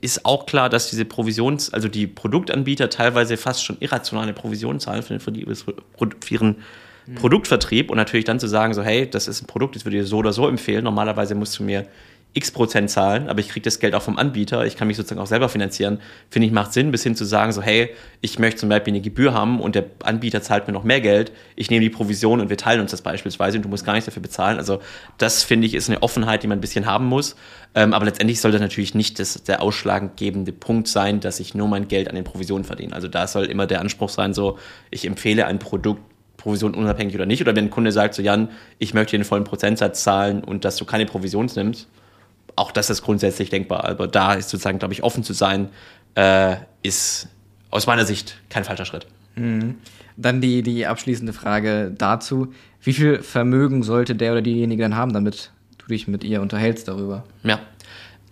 [0.00, 5.04] ist auch klar, dass diese Provisions-, also die Produktanbieter teilweise fast schon irrationale Provisionen zahlen
[5.04, 6.56] für, den, für, die, für ihren
[7.06, 7.14] Mhm.
[7.16, 10.06] Produktvertrieb und natürlich dann zu sagen, so, hey, das ist ein Produkt, das würde ich
[10.06, 10.84] so oder so empfehlen.
[10.84, 11.86] Normalerweise musst du mir
[12.32, 15.20] x Prozent zahlen, aber ich kriege das Geld auch vom Anbieter, ich kann mich sozusagen
[15.20, 15.98] auch selber finanzieren,
[16.30, 19.00] finde ich, macht Sinn, bis hin zu sagen, so, hey, ich möchte zum Beispiel eine
[19.00, 22.48] Gebühr haben und der Anbieter zahlt mir noch mehr Geld, ich nehme die Provision und
[22.48, 24.58] wir teilen uns das beispielsweise und du musst gar nichts dafür bezahlen.
[24.58, 24.80] Also
[25.18, 27.34] das, finde ich, ist eine Offenheit, die man ein bisschen haben muss.
[27.74, 31.68] Ähm, aber letztendlich soll das natürlich nicht das, der ausschlaggebende Punkt sein, dass ich nur
[31.68, 32.94] mein Geld an den Provisionen verdiene.
[32.94, 34.58] Also da soll immer der Anspruch sein, so,
[34.90, 36.02] ich empfehle ein Produkt
[36.40, 37.42] Provision unabhängig oder nicht.
[37.42, 38.48] Oder wenn ein Kunde sagt, so Jan,
[38.78, 41.86] ich möchte den vollen Prozentsatz zahlen und dass du keine Provision nimmst,
[42.56, 43.84] auch das ist grundsätzlich denkbar.
[43.84, 45.68] Aber da ist sozusagen, glaube ich, offen zu sein,
[46.14, 47.28] äh, ist
[47.70, 49.06] aus meiner Sicht kein falscher Schritt.
[49.36, 49.76] Mhm.
[50.16, 52.52] Dann die, die abschließende Frage dazu.
[52.82, 56.88] Wie viel Vermögen sollte der oder diejenige dann haben, damit du dich mit ihr unterhältst
[56.88, 57.24] darüber?
[57.44, 57.60] Ja.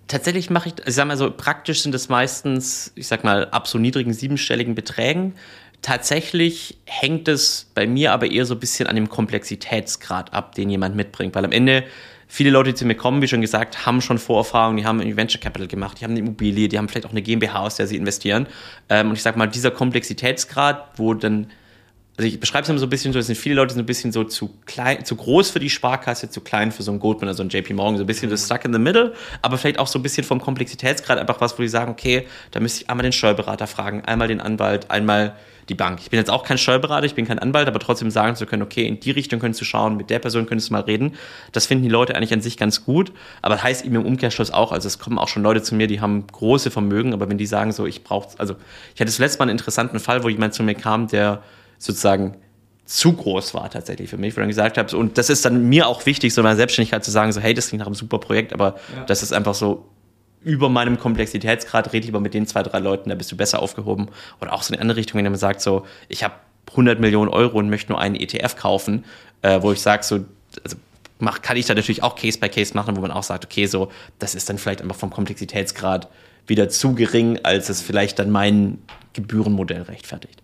[0.08, 3.68] Tatsächlich mache ich, ich sag mal so, praktisch sind es meistens, ich sag mal, ab
[3.68, 5.34] so niedrigen siebenstelligen Beträgen.
[5.82, 10.70] Tatsächlich hängt es bei mir aber eher so ein bisschen an dem Komplexitätsgrad ab, den
[10.70, 11.84] jemand mitbringt, weil am Ende
[12.26, 15.40] viele Leute, die zu mir kommen, wie schon gesagt, haben schon Vorerfahrungen, die haben Venture
[15.40, 17.96] Capital gemacht, die haben eine Immobilie, die haben vielleicht auch eine GmbH, aus der sie
[17.96, 18.46] investieren.
[18.88, 21.50] Ähm, und ich sag mal, dieser Komplexitätsgrad, wo dann
[22.18, 23.86] also ich beschreibe es immer so ein bisschen so, es sind viele Leute so ein
[23.86, 27.28] bisschen so zu klein, zu groß für die Sparkasse, zu klein für so einen Goldman
[27.28, 29.78] oder so einen JP Morgan, so ein bisschen das stuck in the middle, aber vielleicht
[29.78, 32.90] auch so ein bisschen vom Komplexitätsgrad einfach was, wo die sagen, okay, da müsste ich
[32.90, 35.36] einmal den Steuerberater fragen, einmal den Anwalt, einmal
[35.68, 36.00] die Bank.
[36.02, 38.62] Ich bin jetzt auch kein Steuerberater, ich bin kein Anwalt, aber trotzdem sagen zu können,
[38.62, 41.14] okay, in die Richtung könntest du schauen, mit der Person könntest du mal reden.
[41.52, 44.50] Das finden die Leute eigentlich an sich ganz gut, aber das heißt eben im Umkehrschluss
[44.50, 47.38] auch, also es kommen auch schon Leute zu mir, die haben große Vermögen, aber wenn
[47.38, 48.56] die sagen so, ich brauche, also
[48.96, 51.44] ich hatte zuletzt mal einen interessanten Fall, wo jemand zu mir kam, der
[51.78, 52.36] sozusagen
[52.84, 55.68] zu groß war tatsächlich für mich, wo ich dann gesagt habe, und das ist dann
[55.68, 57.94] mir auch wichtig, so in meiner Selbstständigkeit zu sagen, so hey, das klingt nach einem
[57.94, 59.04] super Projekt, aber ja.
[59.04, 59.84] das ist einfach so
[60.42, 64.08] über meinem Komplexitätsgrad, red lieber mit den zwei, drei Leuten, da bist du besser aufgehoben.
[64.40, 66.34] Oder auch so in eine andere Richtung, wenn man sagt, so, ich habe
[66.70, 69.04] 100 Millionen Euro und möchte nur einen ETF kaufen,
[69.42, 70.24] äh, wo ich sage, so,
[70.64, 70.76] also
[71.18, 73.66] mach, kann ich da natürlich auch Case by Case machen, wo man auch sagt, okay,
[73.66, 76.08] so, das ist dann vielleicht einfach vom Komplexitätsgrad
[76.46, 78.78] wieder zu gering, als es vielleicht dann mein
[79.12, 80.40] Gebührenmodell rechtfertigt.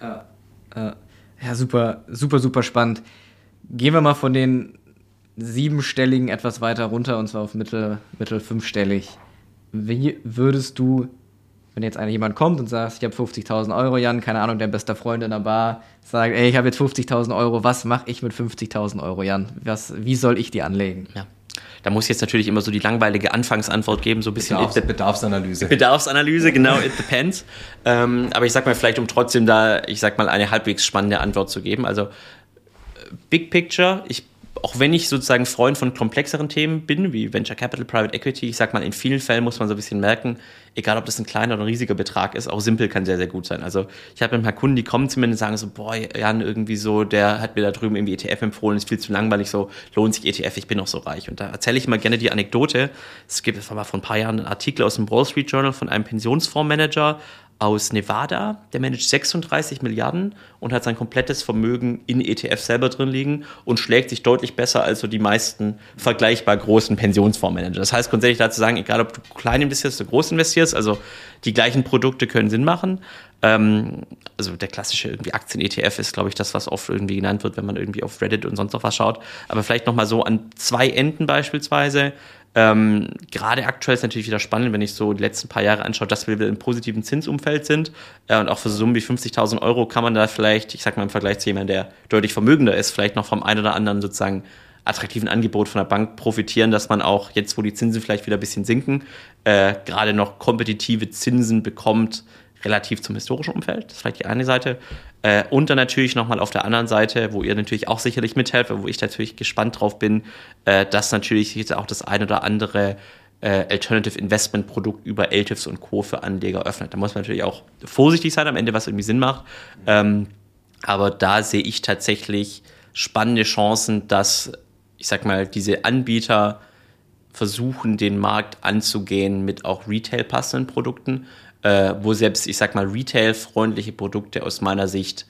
[0.00, 0.24] Ja,
[0.74, 0.92] äh,
[1.44, 3.02] ja, super, super, super spannend.
[3.70, 4.78] Gehen wir mal von den
[5.36, 9.10] siebenstelligen etwas weiter runter und zwar auf mittel, mittel fünfstellig.
[9.72, 11.08] Wie würdest du,
[11.74, 14.94] wenn jetzt jemand kommt und sagt, ich habe 50.000 Euro, Jan, keine Ahnung, dein bester
[14.94, 18.32] Freund in der Bar, sagt, ey, ich habe jetzt 50.000 Euro, was mache ich mit
[18.32, 19.48] 50.000 Euro, Jan?
[19.62, 21.08] Was, wie soll ich die anlegen?
[21.14, 21.26] Ja.
[21.82, 24.80] Da muss ich jetzt natürlich immer so die langweilige Anfangsantwort geben, so ein bisschen Bedarfs,
[24.86, 25.66] Bedarfsanalyse.
[25.66, 27.44] Bedarfsanalyse, genau, it depends.
[27.84, 31.20] ähm, aber ich sag mal, vielleicht um trotzdem da, ich sag mal, eine halbwegs spannende
[31.20, 31.86] Antwort zu geben.
[31.86, 32.08] Also,
[33.30, 34.24] Big Picture, ich
[34.62, 38.56] auch wenn ich sozusagen Freund von komplexeren Themen bin, wie Venture Capital, Private Equity, ich
[38.56, 40.38] sag mal, in vielen Fällen muss man so ein bisschen merken,
[40.74, 43.26] egal ob das ein kleiner oder ein riesiger Betrag ist, auch simpel kann sehr, sehr
[43.26, 43.62] gut sein.
[43.62, 46.40] Also ich habe ein paar Kunden, die kommen zu mir und sagen so, boah, Jan,
[46.40, 49.70] irgendwie so, der hat mir da drüben irgendwie ETF empfohlen, ist viel zu langweilig, so
[49.94, 51.28] lohnt sich ETF, ich bin auch so reich.
[51.28, 52.90] Und da erzähle ich immer gerne die Anekdote.
[53.28, 55.50] Es gibt, das war mal vor ein paar Jahren ein Artikel aus dem Wall Street
[55.50, 57.20] Journal von einem Pensionsfondsmanager,
[57.58, 63.08] aus Nevada, der managt 36 Milliarden und hat sein komplettes Vermögen in ETF selber drin
[63.08, 67.78] liegen und schlägt sich deutlich besser als so die meisten vergleichbar großen Pensionsfondsmanager.
[67.78, 70.98] Das heißt grundsätzlich dazu sagen, egal ob du klein investierst oder groß investierst, also
[71.44, 73.00] die gleichen Produkte können Sinn machen.
[73.42, 74.02] Ähm,
[74.36, 77.66] also der klassische irgendwie Aktien-ETF ist, glaube ich, das, was oft irgendwie genannt wird, wenn
[77.66, 79.20] man irgendwie auf Reddit und sonst noch was schaut.
[79.48, 82.12] Aber vielleicht nochmal so an zwei Enden beispielsweise.
[82.56, 86.06] Ähm, gerade aktuell ist natürlich wieder spannend, wenn ich so die letzten paar Jahre anschaue,
[86.06, 87.90] dass wir wieder im positiven Zinsumfeld sind.
[88.28, 91.02] Äh, und auch für Summen wie 50.000 Euro kann man da vielleicht, ich sag mal
[91.02, 94.44] im Vergleich zu jemandem, der deutlich vermögender ist, vielleicht noch vom einen oder anderen sozusagen
[94.84, 98.36] attraktiven Angebot von der Bank profitieren, dass man auch jetzt, wo die Zinsen vielleicht wieder
[98.36, 99.04] ein bisschen sinken,
[99.44, 102.22] äh, gerade noch kompetitive Zinsen bekommt,
[102.64, 103.84] relativ zum historischen Umfeld.
[103.86, 104.78] Das ist vielleicht die eine Seite.
[105.22, 108.70] Äh, und dann natürlich nochmal auf der anderen Seite, wo ihr natürlich auch sicherlich mithelft,
[108.70, 110.24] wo ich natürlich gespannt drauf bin,
[110.64, 112.96] äh, dass natürlich jetzt auch das ein oder andere
[113.40, 116.02] äh, Alternative Investment Produkt über LTIFs und Co.
[116.02, 116.94] für Anleger öffnet.
[116.94, 119.44] Da muss man natürlich auch vorsichtig sein am Ende, was irgendwie Sinn macht.
[119.86, 120.28] Ähm,
[120.82, 124.52] aber da sehe ich tatsächlich spannende Chancen, dass,
[124.98, 126.60] ich sag mal, diese Anbieter
[127.34, 131.26] versuchen, den Markt anzugehen mit auch Retail-passenden Produkten,
[131.64, 135.26] äh, wo selbst, ich sag mal, Retail-freundliche Produkte aus meiner Sicht,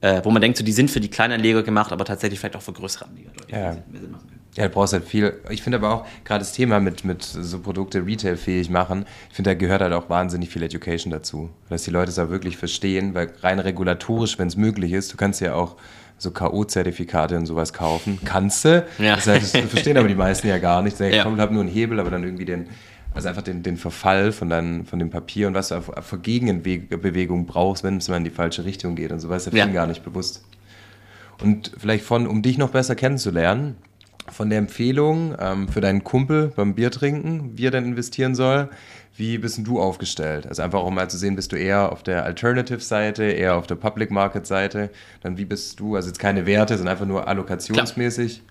[0.00, 2.62] äh, wo man denkt, so, die sind für die Kleinanleger gemacht, aber tatsächlich vielleicht auch
[2.62, 3.58] für größere Anleger ja.
[3.90, 4.40] mehr Sinn machen können.
[4.56, 5.40] Ja, du brauchst halt viel.
[5.50, 9.50] Ich finde aber auch gerade das Thema mit, mit so Produkte retailfähig machen, ich finde,
[9.50, 11.50] da gehört halt auch wahnsinnig viel Education dazu.
[11.68, 15.16] Dass die Leute es auch wirklich verstehen, weil rein regulatorisch, wenn es möglich ist, du
[15.16, 15.76] kannst ja auch
[16.16, 18.20] so K.O.-Zertifikate und sowas kaufen.
[18.24, 18.86] Kannst du.
[18.98, 19.16] Ja.
[19.16, 21.00] Das, heißt, das verstehen aber die meisten ja gar nicht.
[21.04, 21.24] Ich ja.
[21.24, 22.68] komm, hab nur einen Hebel, aber dann irgendwie den,
[23.14, 27.46] also einfach den, den Verfall von, dein, von dem Papier und was du für Gegenbewegung
[27.46, 29.86] brauchst, wenn es mal in die falsche Richtung geht und sowas, ist ja vielen gar
[29.86, 30.44] nicht bewusst.
[31.40, 33.76] Und vielleicht von, um dich noch besser kennenzulernen,
[34.30, 38.70] von der Empfehlung ähm, für deinen Kumpel beim Bier trinken, wie er denn investieren soll.
[39.16, 40.46] Wie bist denn du aufgestellt?
[40.46, 43.76] Also einfach auch mal zu sehen, bist du eher auf der Alternative-Seite, eher auf der
[43.76, 44.90] Public Market-Seite?
[45.20, 48.42] Dann wie bist du, also jetzt keine Werte, sondern einfach nur allokationsmäßig?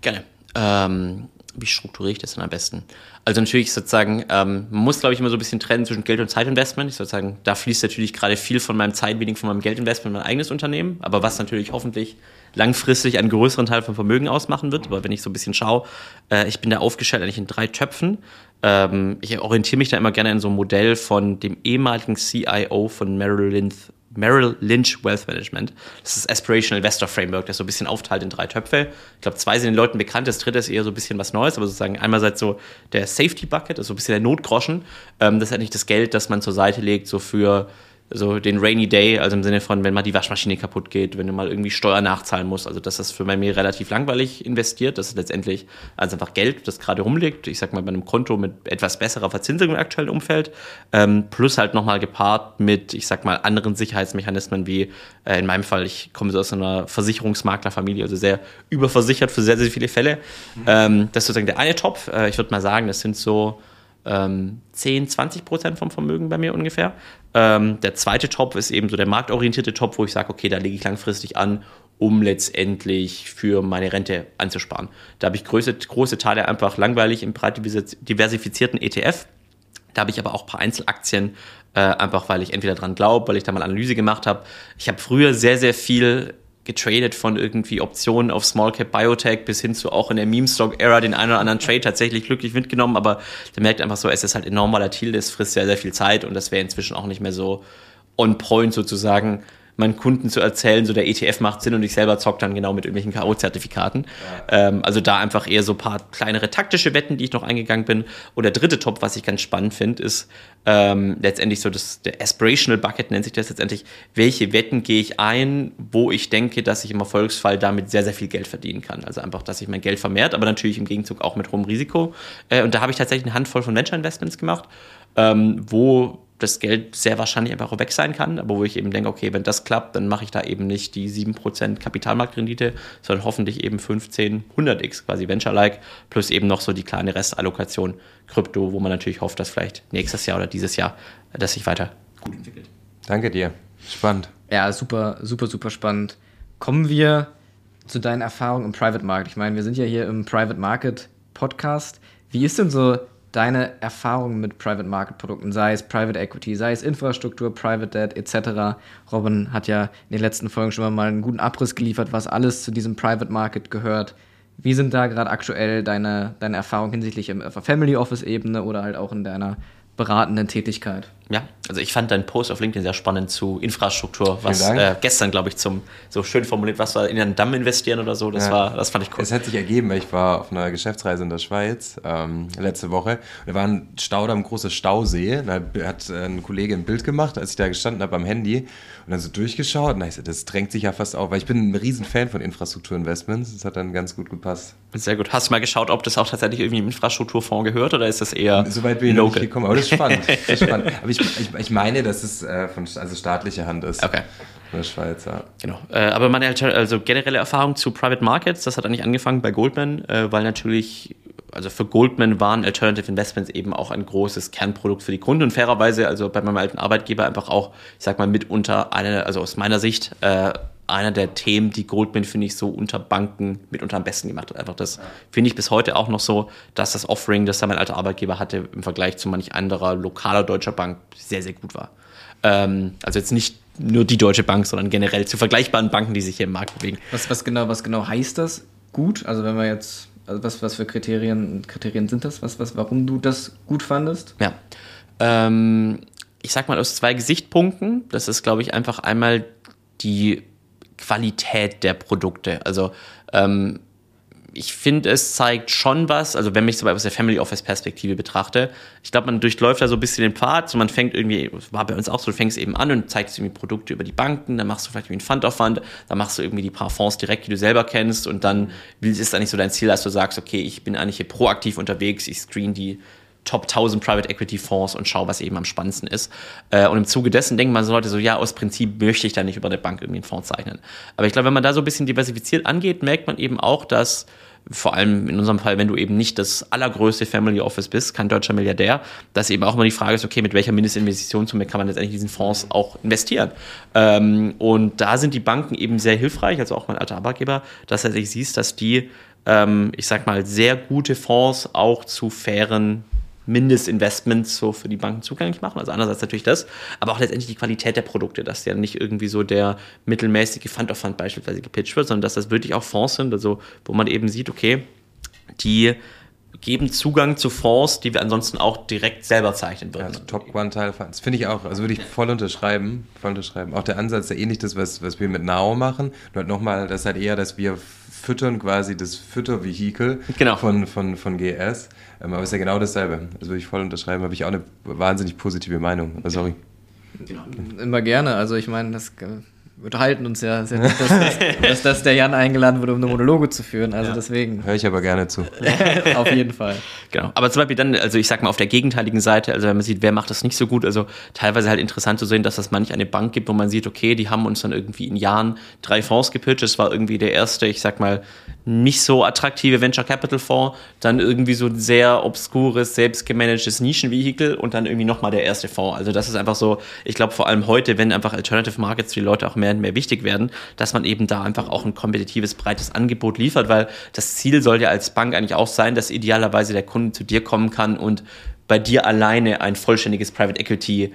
[0.00, 0.14] Klar.
[0.14, 0.24] Gerne.
[0.54, 2.82] Ähm, wie strukturiere ich das denn am besten?
[3.24, 6.20] Also natürlich sozusagen, ähm, man muss, glaube ich, immer so ein bisschen trennen zwischen Geld-
[6.20, 6.90] und Zeitinvestment.
[6.90, 10.20] Ich sozusagen, da fließt natürlich gerade viel von meinem Zeit, wenig von meinem Geldinvestment in
[10.20, 12.16] mein eigenes Unternehmen, aber was natürlich hoffentlich
[12.54, 14.86] langfristig einen größeren Teil von Vermögen ausmachen wird.
[14.86, 15.84] Aber wenn ich so ein bisschen schaue,
[16.30, 18.18] äh, ich bin da aufgestellt eigentlich in drei Töpfen.
[18.62, 22.88] Ähm, ich orientiere mich da immer gerne in so einem Modell von dem ehemaligen CIO
[22.88, 23.74] von Merrill Lynch,
[24.14, 25.72] Merrill Lynch Wealth Management.
[26.02, 28.88] Das ist das Aspirational Investor Framework, das so ein bisschen aufteilt in drei Töpfe.
[29.16, 31.32] Ich glaube, zwei sind den Leuten bekannt, das dritte ist eher so ein bisschen was
[31.32, 32.58] Neues, aber sozusagen einerseits so
[32.92, 34.84] der Safety Bucket, also so ein bisschen der Notgroschen.
[35.20, 37.68] Ähm, das ist eigentlich das Geld, das man zur Seite legt, so für
[38.14, 41.26] so den Rainy Day, also im Sinne von, wenn mal die Waschmaschine kaputt geht, wenn
[41.26, 42.66] du mal irgendwie Steuer nachzahlen musst.
[42.66, 44.98] Also das ist für mich relativ langweilig investiert.
[44.98, 47.46] Das ist letztendlich also einfach Geld, das gerade rumliegt.
[47.46, 50.50] Ich sag mal bei einem Konto mit etwas besserer Verzinsung im aktuellen Umfeld.
[50.92, 54.92] Ähm, plus halt nochmal gepaart mit, ich sag mal, anderen Sicherheitsmechanismen wie
[55.24, 59.56] äh, in meinem Fall, ich komme so aus einer Versicherungsmaklerfamilie, also sehr überversichert für sehr,
[59.56, 60.18] sehr viele Fälle.
[60.54, 60.62] Mhm.
[60.66, 62.08] Ähm, das ist sozusagen der eine Topf.
[62.08, 63.60] Äh, ich würde mal sagen, das sind so
[64.04, 66.94] ähm, 10, 20 Prozent vom Vermögen bei mir ungefähr.
[67.34, 70.58] Ähm, der zweite Top ist eben so der marktorientierte Top, wo ich sage, okay, da
[70.58, 71.64] lege ich langfristig an,
[71.98, 74.88] um letztendlich für meine Rente anzusparen.
[75.18, 79.26] Da habe ich große, große Teile einfach langweilig im breit diversifizierten ETF.
[79.94, 81.36] Da habe ich aber auch ein paar Einzelaktien,
[81.74, 84.42] äh, einfach weil ich entweder dran glaube, weil ich da mal Analyse gemacht habe.
[84.78, 86.34] Ich habe früher sehr, sehr viel
[86.64, 90.46] getradet von irgendwie Optionen auf Small Cap Biotech bis hin zu auch in der Meme
[90.46, 93.20] Stock Era den einen oder anderen Trade tatsächlich glücklich mitgenommen, aber
[93.56, 96.24] der merkt einfach so, es ist halt enorm volatil, das frisst sehr, sehr viel Zeit
[96.24, 97.64] und das wäre inzwischen auch nicht mehr so
[98.16, 99.42] on point sozusagen
[99.76, 102.72] meinen Kunden zu erzählen, so der ETF macht Sinn und ich selber zock dann genau
[102.72, 104.04] mit irgendwelchen K.O.-Zertifikaten.
[104.50, 104.68] Ja.
[104.68, 107.86] Ähm, also da einfach eher so ein paar kleinere taktische Wetten, die ich noch eingegangen
[107.86, 108.04] bin.
[108.34, 110.28] Und der dritte Top, was ich ganz spannend finde, ist
[110.66, 113.84] ähm, letztendlich so das, der Aspirational Bucket nennt sich das letztendlich.
[114.14, 118.14] Welche Wetten gehe ich ein, wo ich denke, dass ich im Erfolgsfall damit sehr, sehr
[118.14, 119.04] viel Geld verdienen kann.
[119.04, 122.14] Also einfach, dass sich mein Geld vermehrt, aber natürlich im Gegenzug auch mit hohem Risiko.
[122.50, 124.68] Äh, und da habe ich tatsächlich eine Handvoll von Venture Investments gemacht,
[125.16, 128.90] ähm, wo das Geld sehr wahrscheinlich einfach auch weg sein kann, aber wo ich eben
[128.90, 133.24] denke, okay, wenn das klappt, dann mache ich da eben nicht die 7% Kapitalmarktrendite, sondern
[133.24, 137.94] hoffentlich eben 15, 100x quasi Venture-like, plus eben noch so die kleine Restallokation
[138.26, 140.96] Krypto, wo man natürlich hofft, dass vielleicht nächstes Jahr oder dieses Jahr
[141.32, 142.68] das sich weiter gut entwickelt.
[143.06, 143.52] Danke dir.
[143.88, 144.28] Spannend.
[144.50, 146.16] Ja, super, super, super spannend.
[146.58, 147.28] Kommen wir
[147.86, 149.28] zu deinen Erfahrungen im Private Market.
[149.28, 152.00] Ich meine, wir sind ja hier im Private Market Podcast.
[152.30, 152.98] Wie ist denn so
[153.32, 158.16] deine Erfahrungen mit Private Market Produkten, sei es Private Equity, sei es Infrastruktur, Private Debt
[158.16, 158.78] etc.
[159.10, 162.62] Robin hat ja in den letzten Folgen schon mal einen guten Abriss geliefert, was alles
[162.62, 164.14] zu diesem Private Market gehört.
[164.58, 168.96] Wie sind da gerade aktuell deine, deine Erfahrungen hinsichtlich der Family Office Ebene oder halt
[168.96, 169.56] auch in deiner
[169.96, 171.10] beratenden Tätigkeit?
[171.32, 175.30] Ja, also ich fand deinen Post auf LinkedIn sehr spannend zu Infrastruktur, was äh, gestern,
[175.30, 178.30] glaube ich, zum so schön formuliert, was war in einen Damm investieren oder so.
[178.30, 178.52] Das ja.
[178.52, 179.22] war, das fand ich cool.
[179.22, 182.90] Es hat sich ergeben, weil ich war auf einer Geschäftsreise in der Schweiz ähm, letzte
[182.90, 183.18] Woche.
[183.46, 185.42] Da war ein Staudamm, großer Stausee.
[185.46, 188.66] Da hat ein Kollege ein Bild gemacht, als ich da gestanden habe am Handy
[189.06, 189.94] und dann so durchgeschaut.
[189.94, 192.28] Und ich so, das drängt sich ja fast auf, weil ich bin ein riesen Fan
[192.28, 193.54] von Infrastrukturinvestments.
[193.54, 194.74] Das hat dann ganz gut gepasst.
[194.94, 195.32] Sehr gut.
[195.32, 198.34] Hast du mal geschaut, ob das auch tatsächlich irgendwie im Infrastrukturfonds gehört oder ist das
[198.34, 199.24] eher Soweit local?
[199.24, 200.20] nicht gekommen, aber das ist spannend.
[200.46, 200.92] Das ist spannend.
[201.00, 204.02] Aber ich, ich, ich meine, dass es äh, von also staatlicher Hand ist.
[204.04, 204.22] Okay.
[204.72, 205.44] In der Schweiz, ja.
[205.60, 205.78] Genau.
[205.90, 210.04] Äh, aber meine also generelle Erfahrung zu Private Markets, das hat eigentlich angefangen bei Goldman,
[210.06, 211.14] äh, weil natürlich
[211.52, 215.52] also für Goldman waren Alternative Investments eben auch ein großes Kernprodukt für die Kunden und
[215.52, 219.56] fairerweise, also bei meinem alten Arbeitgeber einfach auch, ich sag mal, mitunter eine, also aus
[219.56, 220.52] meiner Sicht, äh,
[220.92, 224.58] einer der Themen, die Goldman, finde ich, so unter Banken mitunter am besten gemacht hat.
[224.58, 225.00] Einfach das
[225.30, 228.38] finde ich bis heute auch noch so, dass das Offering, das da mein alter Arbeitgeber
[228.38, 231.90] hatte, im Vergleich zu manch anderer lokaler deutscher Bank sehr, sehr gut war.
[232.42, 236.36] Ähm, also jetzt nicht nur die Deutsche Bank, sondern generell zu vergleichbaren Banken, die sich
[236.36, 236.98] hier im Markt bewegen.
[237.10, 239.24] Was, was, genau, was genau heißt das gut?
[239.26, 242.42] Also wenn wir jetzt, also was, was für Kriterien, Kriterien sind das?
[242.42, 244.34] Was, was, warum du das gut fandest?
[244.40, 244.54] Ja.
[245.20, 246.00] Ähm,
[246.42, 248.08] ich sag mal aus zwei Gesichtspunkten.
[248.10, 249.44] Das ist, glaube ich, einfach einmal
[250.00, 250.42] die
[251.02, 252.64] Qualität der Produkte.
[252.64, 252.92] Also
[253.32, 253.80] ähm,
[254.54, 258.14] ich finde, es zeigt schon was, also wenn ich es aus der Family Office Perspektive
[258.16, 258.70] betrachte,
[259.02, 261.86] ich glaube, man durchläuft da so ein bisschen den Pfad, so man fängt irgendwie, war
[261.86, 264.58] bei uns auch so, du fängst eben an und zeigst irgendwie Produkte über die Banken,
[264.58, 266.90] dann machst du vielleicht irgendwie einen Fund of Fund, dann machst du irgendwie die paar
[266.90, 270.10] Fonds direkt, die du selber kennst und dann ist eigentlich so dein Ziel, dass du
[270.10, 273.00] sagst, okay, ich bin eigentlich hier proaktiv unterwegs, ich screen die
[273.44, 276.32] Top 1000 Private Equity Fonds und schau, was eben am spannendsten ist.
[276.70, 279.32] Äh, und im Zuge dessen denken man so Leute so, ja, aus Prinzip möchte ich
[279.32, 280.78] da nicht über der Bank irgendwie einen Fonds zeichnen.
[281.16, 283.84] Aber ich glaube, wenn man da so ein bisschen diversifiziert angeht, merkt man eben auch,
[283.84, 284.26] dass
[284.70, 288.28] vor allem in unserem Fall, wenn du eben nicht das allergrößte Family Office bist, kein
[288.28, 289.00] deutscher Milliardär,
[289.34, 292.28] dass eben auch immer die Frage ist, okay, mit welcher Mindestinvestitionssumme kann man letztendlich diesen
[292.28, 293.50] Fonds auch investieren?
[293.94, 298.04] Ähm, und da sind die Banken eben sehr hilfreich, also auch mein alter Arbeitgeber, dass
[298.04, 299.10] er sich siehst, dass die,
[299.46, 303.04] ähm, ich sag mal, sehr gute Fonds auch zu fairen
[303.46, 305.78] Mindestinvestments so für die Banken zugänglich machen.
[305.78, 306.66] Also einerseits natürlich das,
[307.00, 309.76] aber auch letztendlich die Qualität der Produkte, dass ja nicht irgendwie so der
[310.06, 313.60] mittelmäßige Fund of Fund beispielsweise gepitcht wird, sondern dass das wirklich auch Fonds sind, also
[313.84, 314.84] wo man eben sieht, okay,
[315.60, 315.94] die
[316.60, 320.06] geben Zugang zu Fonds, die wir ansonsten auch direkt selber zeichnen würden.
[320.06, 321.18] Also Top Quantile Funds.
[321.20, 323.74] Finde ich auch, also würde ich voll unterschreiben, voll unterschreiben.
[323.74, 326.12] Auch der Ansatz, der ähnlich ist, was, was wir mit Now machen.
[326.34, 327.78] Nur halt nochmal, das ist halt eher, dass wir
[328.22, 330.56] füttern quasi das Füttervehikel genau.
[330.56, 331.88] von, von, von GS.
[332.20, 333.28] Ähm, aber es ist ja genau dasselbe.
[333.34, 336.22] Also würde ich voll unterschreiben, habe ich auch eine wahnsinnig positive Meinung.
[336.26, 336.54] Sorry.
[337.26, 337.44] Genau.
[337.80, 338.34] Immer gerne.
[338.36, 339.42] Also ich meine, das wir
[339.82, 343.10] unterhalten uns ja, sehr gut, dass, dass, dass, dass, der Jan eingeladen wurde, um eine
[343.10, 343.94] Monologe zu führen.
[343.94, 344.14] Also ja.
[344.14, 344.64] deswegen.
[344.64, 345.44] Höre ich aber gerne zu.
[346.14, 346.76] auf jeden Fall.
[347.10, 347.32] Genau.
[347.34, 349.82] Aber zum Beispiel dann, also ich sag mal, auf der gegenteiligen Seite, also wenn man
[349.82, 352.70] sieht, wer macht das nicht so gut, also teilweise halt interessant zu sehen, dass es
[352.70, 355.58] manch eine Bank gibt, wo man sieht, okay, die haben uns dann irgendwie in Jahren
[355.80, 356.62] drei Fonds gepitcht.
[356.62, 358.22] Das war irgendwie der erste, ich sag mal,
[358.64, 364.74] nicht so attraktive Venture Capital Fonds, dann irgendwie so ein sehr obskures, selbstgemanagtes Nischenvehikel und
[364.74, 365.98] dann irgendwie nochmal der erste Fonds.
[365.98, 369.20] Also das ist einfach so, ich glaube vor allem heute, wenn einfach Alternative Markets für
[369.20, 371.94] die Leute auch mehr und mehr wichtig werden, dass man eben da einfach auch ein
[371.94, 376.10] kompetitives, breites Angebot liefert, weil das Ziel soll ja als Bank eigentlich auch sein, dass
[376.10, 378.22] idealerweise der Kunde zu dir kommen kann und
[378.68, 381.12] bei dir alleine ein vollständiges Private Equity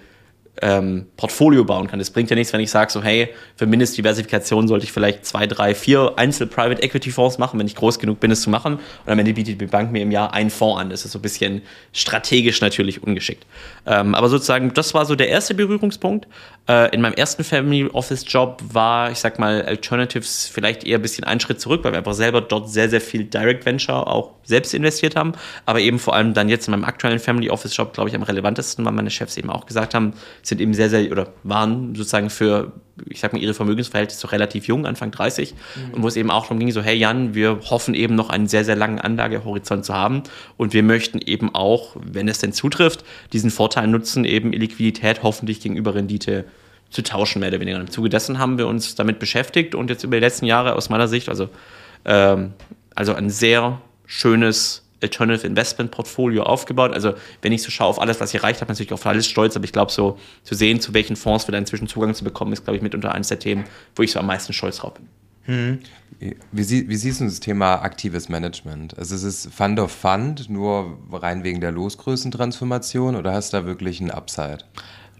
[0.62, 2.00] ähm, Portfolio bauen kann.
[2.00, 5.48] Das bringt ja nichts, wenn ich sage, so hey, für Mindestdiversifikation sollte ich vielleicht zwei,
[5.48, 8.76] drei, vier Einzel-Private Equity Fonds machen, wenn ich groß genug bin, es zu machen.
[8.76, 10.90] Und am Ende bietet die Bank mir im Jahr einen Fonds an.
[10.90, 11.62] Das ist so ein bisschen
[11.94, 13.46] strategisch natürlich ungeschickt.
[13.86, 16.28] Ähm, aber sozusagen, das war so der erste Berührungspunkt.
[16.68, 21.02] Äh, in meinem ersten Family Office Job war, ich sag mal, Alternatives vielleicht eher ein
[21.02, 24.32] bisschen einen Schritt zurück, weil wir einfach selber dort sehr, sehr viel Direct Venture auch
[24.44, 25.34] selbst investiert haben.
[25.66, 28.24] Aber eben vor allem dann jetzt in meinem aktuellen Family Office Job, glaube ich, am
[28.24, 30.14] relevantesten, weil meine Chefs eben auch gesagt haben,
[30.48, 32.72] sind eben sehr, sehr, oder waren sozusagen für,
[33.10, 35.54] ich sag mal, ihre Vermögensverhältnisse so relativ jung, Anfang 30.
[35.54, 35.94] Mhm.
[35.94, 38.48] Und wo es eben auch darum ging, so, hey Jan, wir hoffen eben noch einen
[38.48, 40.24] sehr, sehr langen Anlagehorizont zu haben.
[40.56, 45.60] Und wir möchten eben auch, wenn es denn zutrifft, diesen Vorteil nutzen, eben Liquidität hoffentlich
[45.60, 46.46] gegenüber Rendite
[46.90, 47.80] zu tauschen, mehr oder weniger.
[47.80, 50.90] Im Zuge dessen haben wir uns damit beschäftigt und jetzt über die letzten Jahre aus
[50.90, 51.50] meiner Sicht, also,
[52.06, 52.54] ähm,
[52.96, 56.94] also ein sehr schönes Alternative Investment Portfolio aufgebaut.
[56.94, 59.56] Also wenn ich so schaue auf alles, was ich erreicht habe, natürlich auf alles stolz,
[59.56, 62.54] aber ich glaube so zu sehen, zu welchen Fonds wir da inzwischen Zugang zu bekommen,
[62.54, 65.08] ist glaube ich mitunter eines der Themen, wo ich so am meisten stolz drauf bin.
[65.44, 65.80] Hm.
[66.52, 68.98] Wie, sie, wie, siehst du das Thema aktives Management?
[68.98, 73.66] Also ist es Fund of Fund nur rein wegen der Losgrößentransformation oder hast du da
[73.66, 74.60] wirklich einen Upside?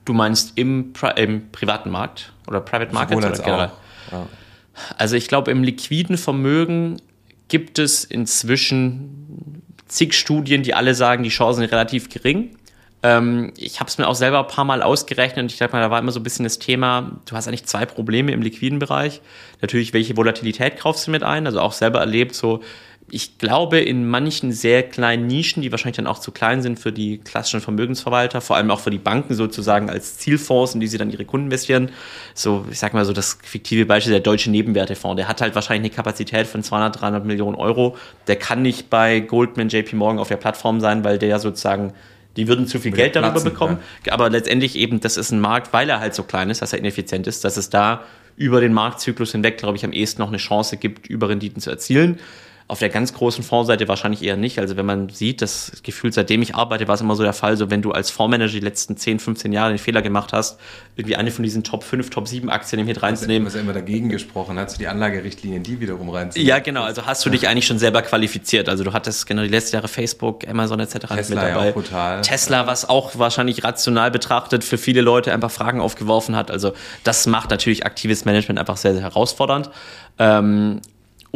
[0.06, 3.72] Du meinst im, im privaten Markt oder Private Markets oder generell?
[4.12, 4.28] Ja.
[4.98, 7.02] Also ich glaube, im liquiden Vermögen
[7.48, 9.57] gibt es inzwischen
[9.88, 12.56] zig Studien, die alle sagen, die Chancen sind relativ gering.
[13.04, 15.82] Ähm, ich habe es mir auch selber ein paar Mal ausgerechnet und ich glaube mal,
[15.82, 18.80] da war immer so ein bisschen das Thema, du hast eigentlich zwei Probleme im liquiden
[18.80, 19.22] Bereich.
[19.62, 21.46] Natürlich, welche Volatilität kaufst du mit ein?
[21.46, 22.62] Also auch selber erlebt, so
[23.10, 26.92] ich glaube, in manchen sehr kleinen Nischen, die wahrscheinlich dann auch zu klein sind für
[26.92, 30.98] die klassischen Vermögensverwalter, vor allem auch für die Banken sozusagen als Zielfonds, in die sie
[30.98, 31.90] dann ihre Kunden investieren.
[32.34, 35.16] So, ich sag mal so das fiktive Beispiel der deutsche Nebenwertefonds.
[35.16, 37.96] Der hat halt wahrscheinlich eine Kapazität von 200, 300 Millionen Euro.
[38.28, 41.94] Der kann nicht bei Goldman, JP Morgan auf der Plattform sein, weil der sozusagen
[42.36, 43.78] die würden zu viel Geld darüber platzen, bekommen.
[44.06, 44.14] Ja.
[44.14, 46.80] Aber letztendlich eben, das ist ein Markt, weil er halt so klein ist, dass er
[46.80, 48.04] ineffizient ist, dass es da
[48.36, 52.20] über den Marktzyklus hinweg, glaube ich, am ehesten noch eine Chance gibt, Überrenditen zu erzielen.
[52.70, 54.60] Auf der ganz großen Fondsseite wahrscheinlich eher nicht.
[54.60, 57.56] Also wenn man sieht, das Gefühl, seitdem ich arbeite, war es immer so der Fall,
[57.56, 60.60] so wenn du als Fondsmanager die letzten 10, 15 Jahre den Fehler gemacht hast,
[60.98, 63.46] irgendwie eine von diesen Top 5, Top 7 Aktien Hit reinzunehmen.
[63.46, 66.50] Was ja immer dagegen gesprochen hat, so die Anlagerichtlinien, die wiederum reinzunehmen.
[66.50, 66.84] Ja, genau.
[66.84, 68.68] Also hast du dich eigentlich schon selber qualifiziert.
[68.68, 71.08] Also du hattest genau die letzten Jahre Facebook, Amazon etc.
[71.08, 71.50] Tesla mit dabei.
[71.50, 72.22] Ja auch brutal.
[72.22, 76.52] Tesla, was auch wahrscheinlich rational betrachtet für viele Leute einfach Fragen aufgeworfen hat.
[76.52, 76.74] Also
[77.06, 79.70] das macht natürlich aktives Management einfach sehr, sehr herausfordernd.
[80.20, 80.82] Ähm,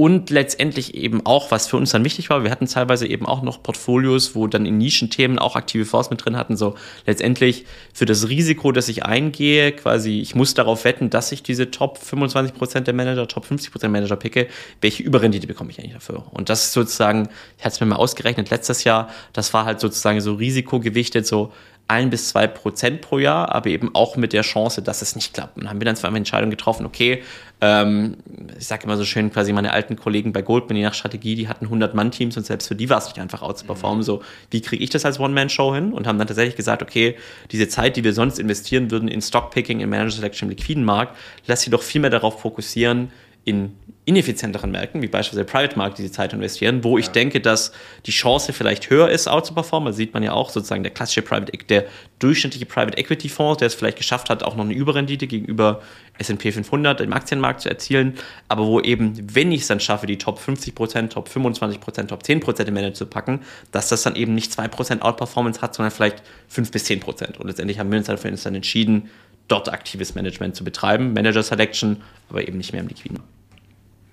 [0.02, 3.44] und letztendlich eben auch, was für uns dann wichtig war, wir hatten teilweise eben auch
[3.44, 6.58] noch Portfolios, wo dann in Nischenthemen auch aktive Fonds mit drin hatten.
[6.58, 6.74] So
[7.06, 11.70] letztendlich für das Risiko, das ich eingehe, quasi, ich muss darauf wetten, dass ich diese
[11.70, 14.48] Top 25% der Manager, Top 50% der Manager picke,
[14.82, 16.24] welche Überrendite bekomme ich eigentlich dafür?
[16.32, 17.30] Und das ist sozusagen,
[17.60, 21.52] ich hatte es mir mal ausgerechnet letztes Jahr, das war halt sozusagen so risikogewichtet, so
[21.88, 25.34] ein bis zwei Prozent pro Jahr, aber eben auch mit der Chance, dass es nicht
[25.34, 25.58] klappt.
[25.58, 27.22] Und haben wir dann zwar eine Entscheidung getroffen, okay,
[27.60, 28.18] ähm,
[28.58, 31.48] ich sage immer so schön, quasi meine alten Kollegen bei Goldman, je nach Strategie, die
[31.48, 34.00] hatten 100-Mann-Teams und selbst für die war es nicht einfach outzuperformen.
[34.00, 34.04] Mhm.
[34.04, 35.94] So, wie kriege ich das als One-Man-Show hin?
[35.94, 37.16] Und haben dann tatsächlich gesagt, okay,
[37.52, 41.16] diese Zeit, die wir sonst investieren würden in Stockpicking, in Manager Selection im liquiden Markt,
[41.46, 43.12] lass sie doch viel mehr darauf fokussieren,
[43.44, 47.04] in ineffizienteren Märkten, wie beispielsweise Private Markt, diese Zeit investieren, wo ja.
[47.04, 47.72] ich denke, dass
[48.08, 49.88] die Chance vielleicht höher ist, out zu performen.
[49.88, 51.86] Das sieht man ja auch sozusagen der klassische Private, der
[52.18, 55.82] durchschnittliche Private Equity Fonds, der es vielleicht geschafft hat, auch noch eine Überrendite gegenüber
[56.18, 58.16] S&P 500 im Aktienmarkt zu erzielen,
[58.48, 62.66] aber wo eben, wenn ich es dann schaffe, die Top 50% Top 25% Top 10%
[62.66, 66.72] im Manager zu packen, dass das dann eben nicht 2% Outperformance hat, sondern vielleicht 5
[66.72, 69.10] bis 10% Und letztendlich haben wir uns dafür dann entschieden,
[69.52, 71.98] dort aktives Management zu betreiben, Manager Selection,
[72.30, 73.20] aber eben nicht mehr im Liquiden.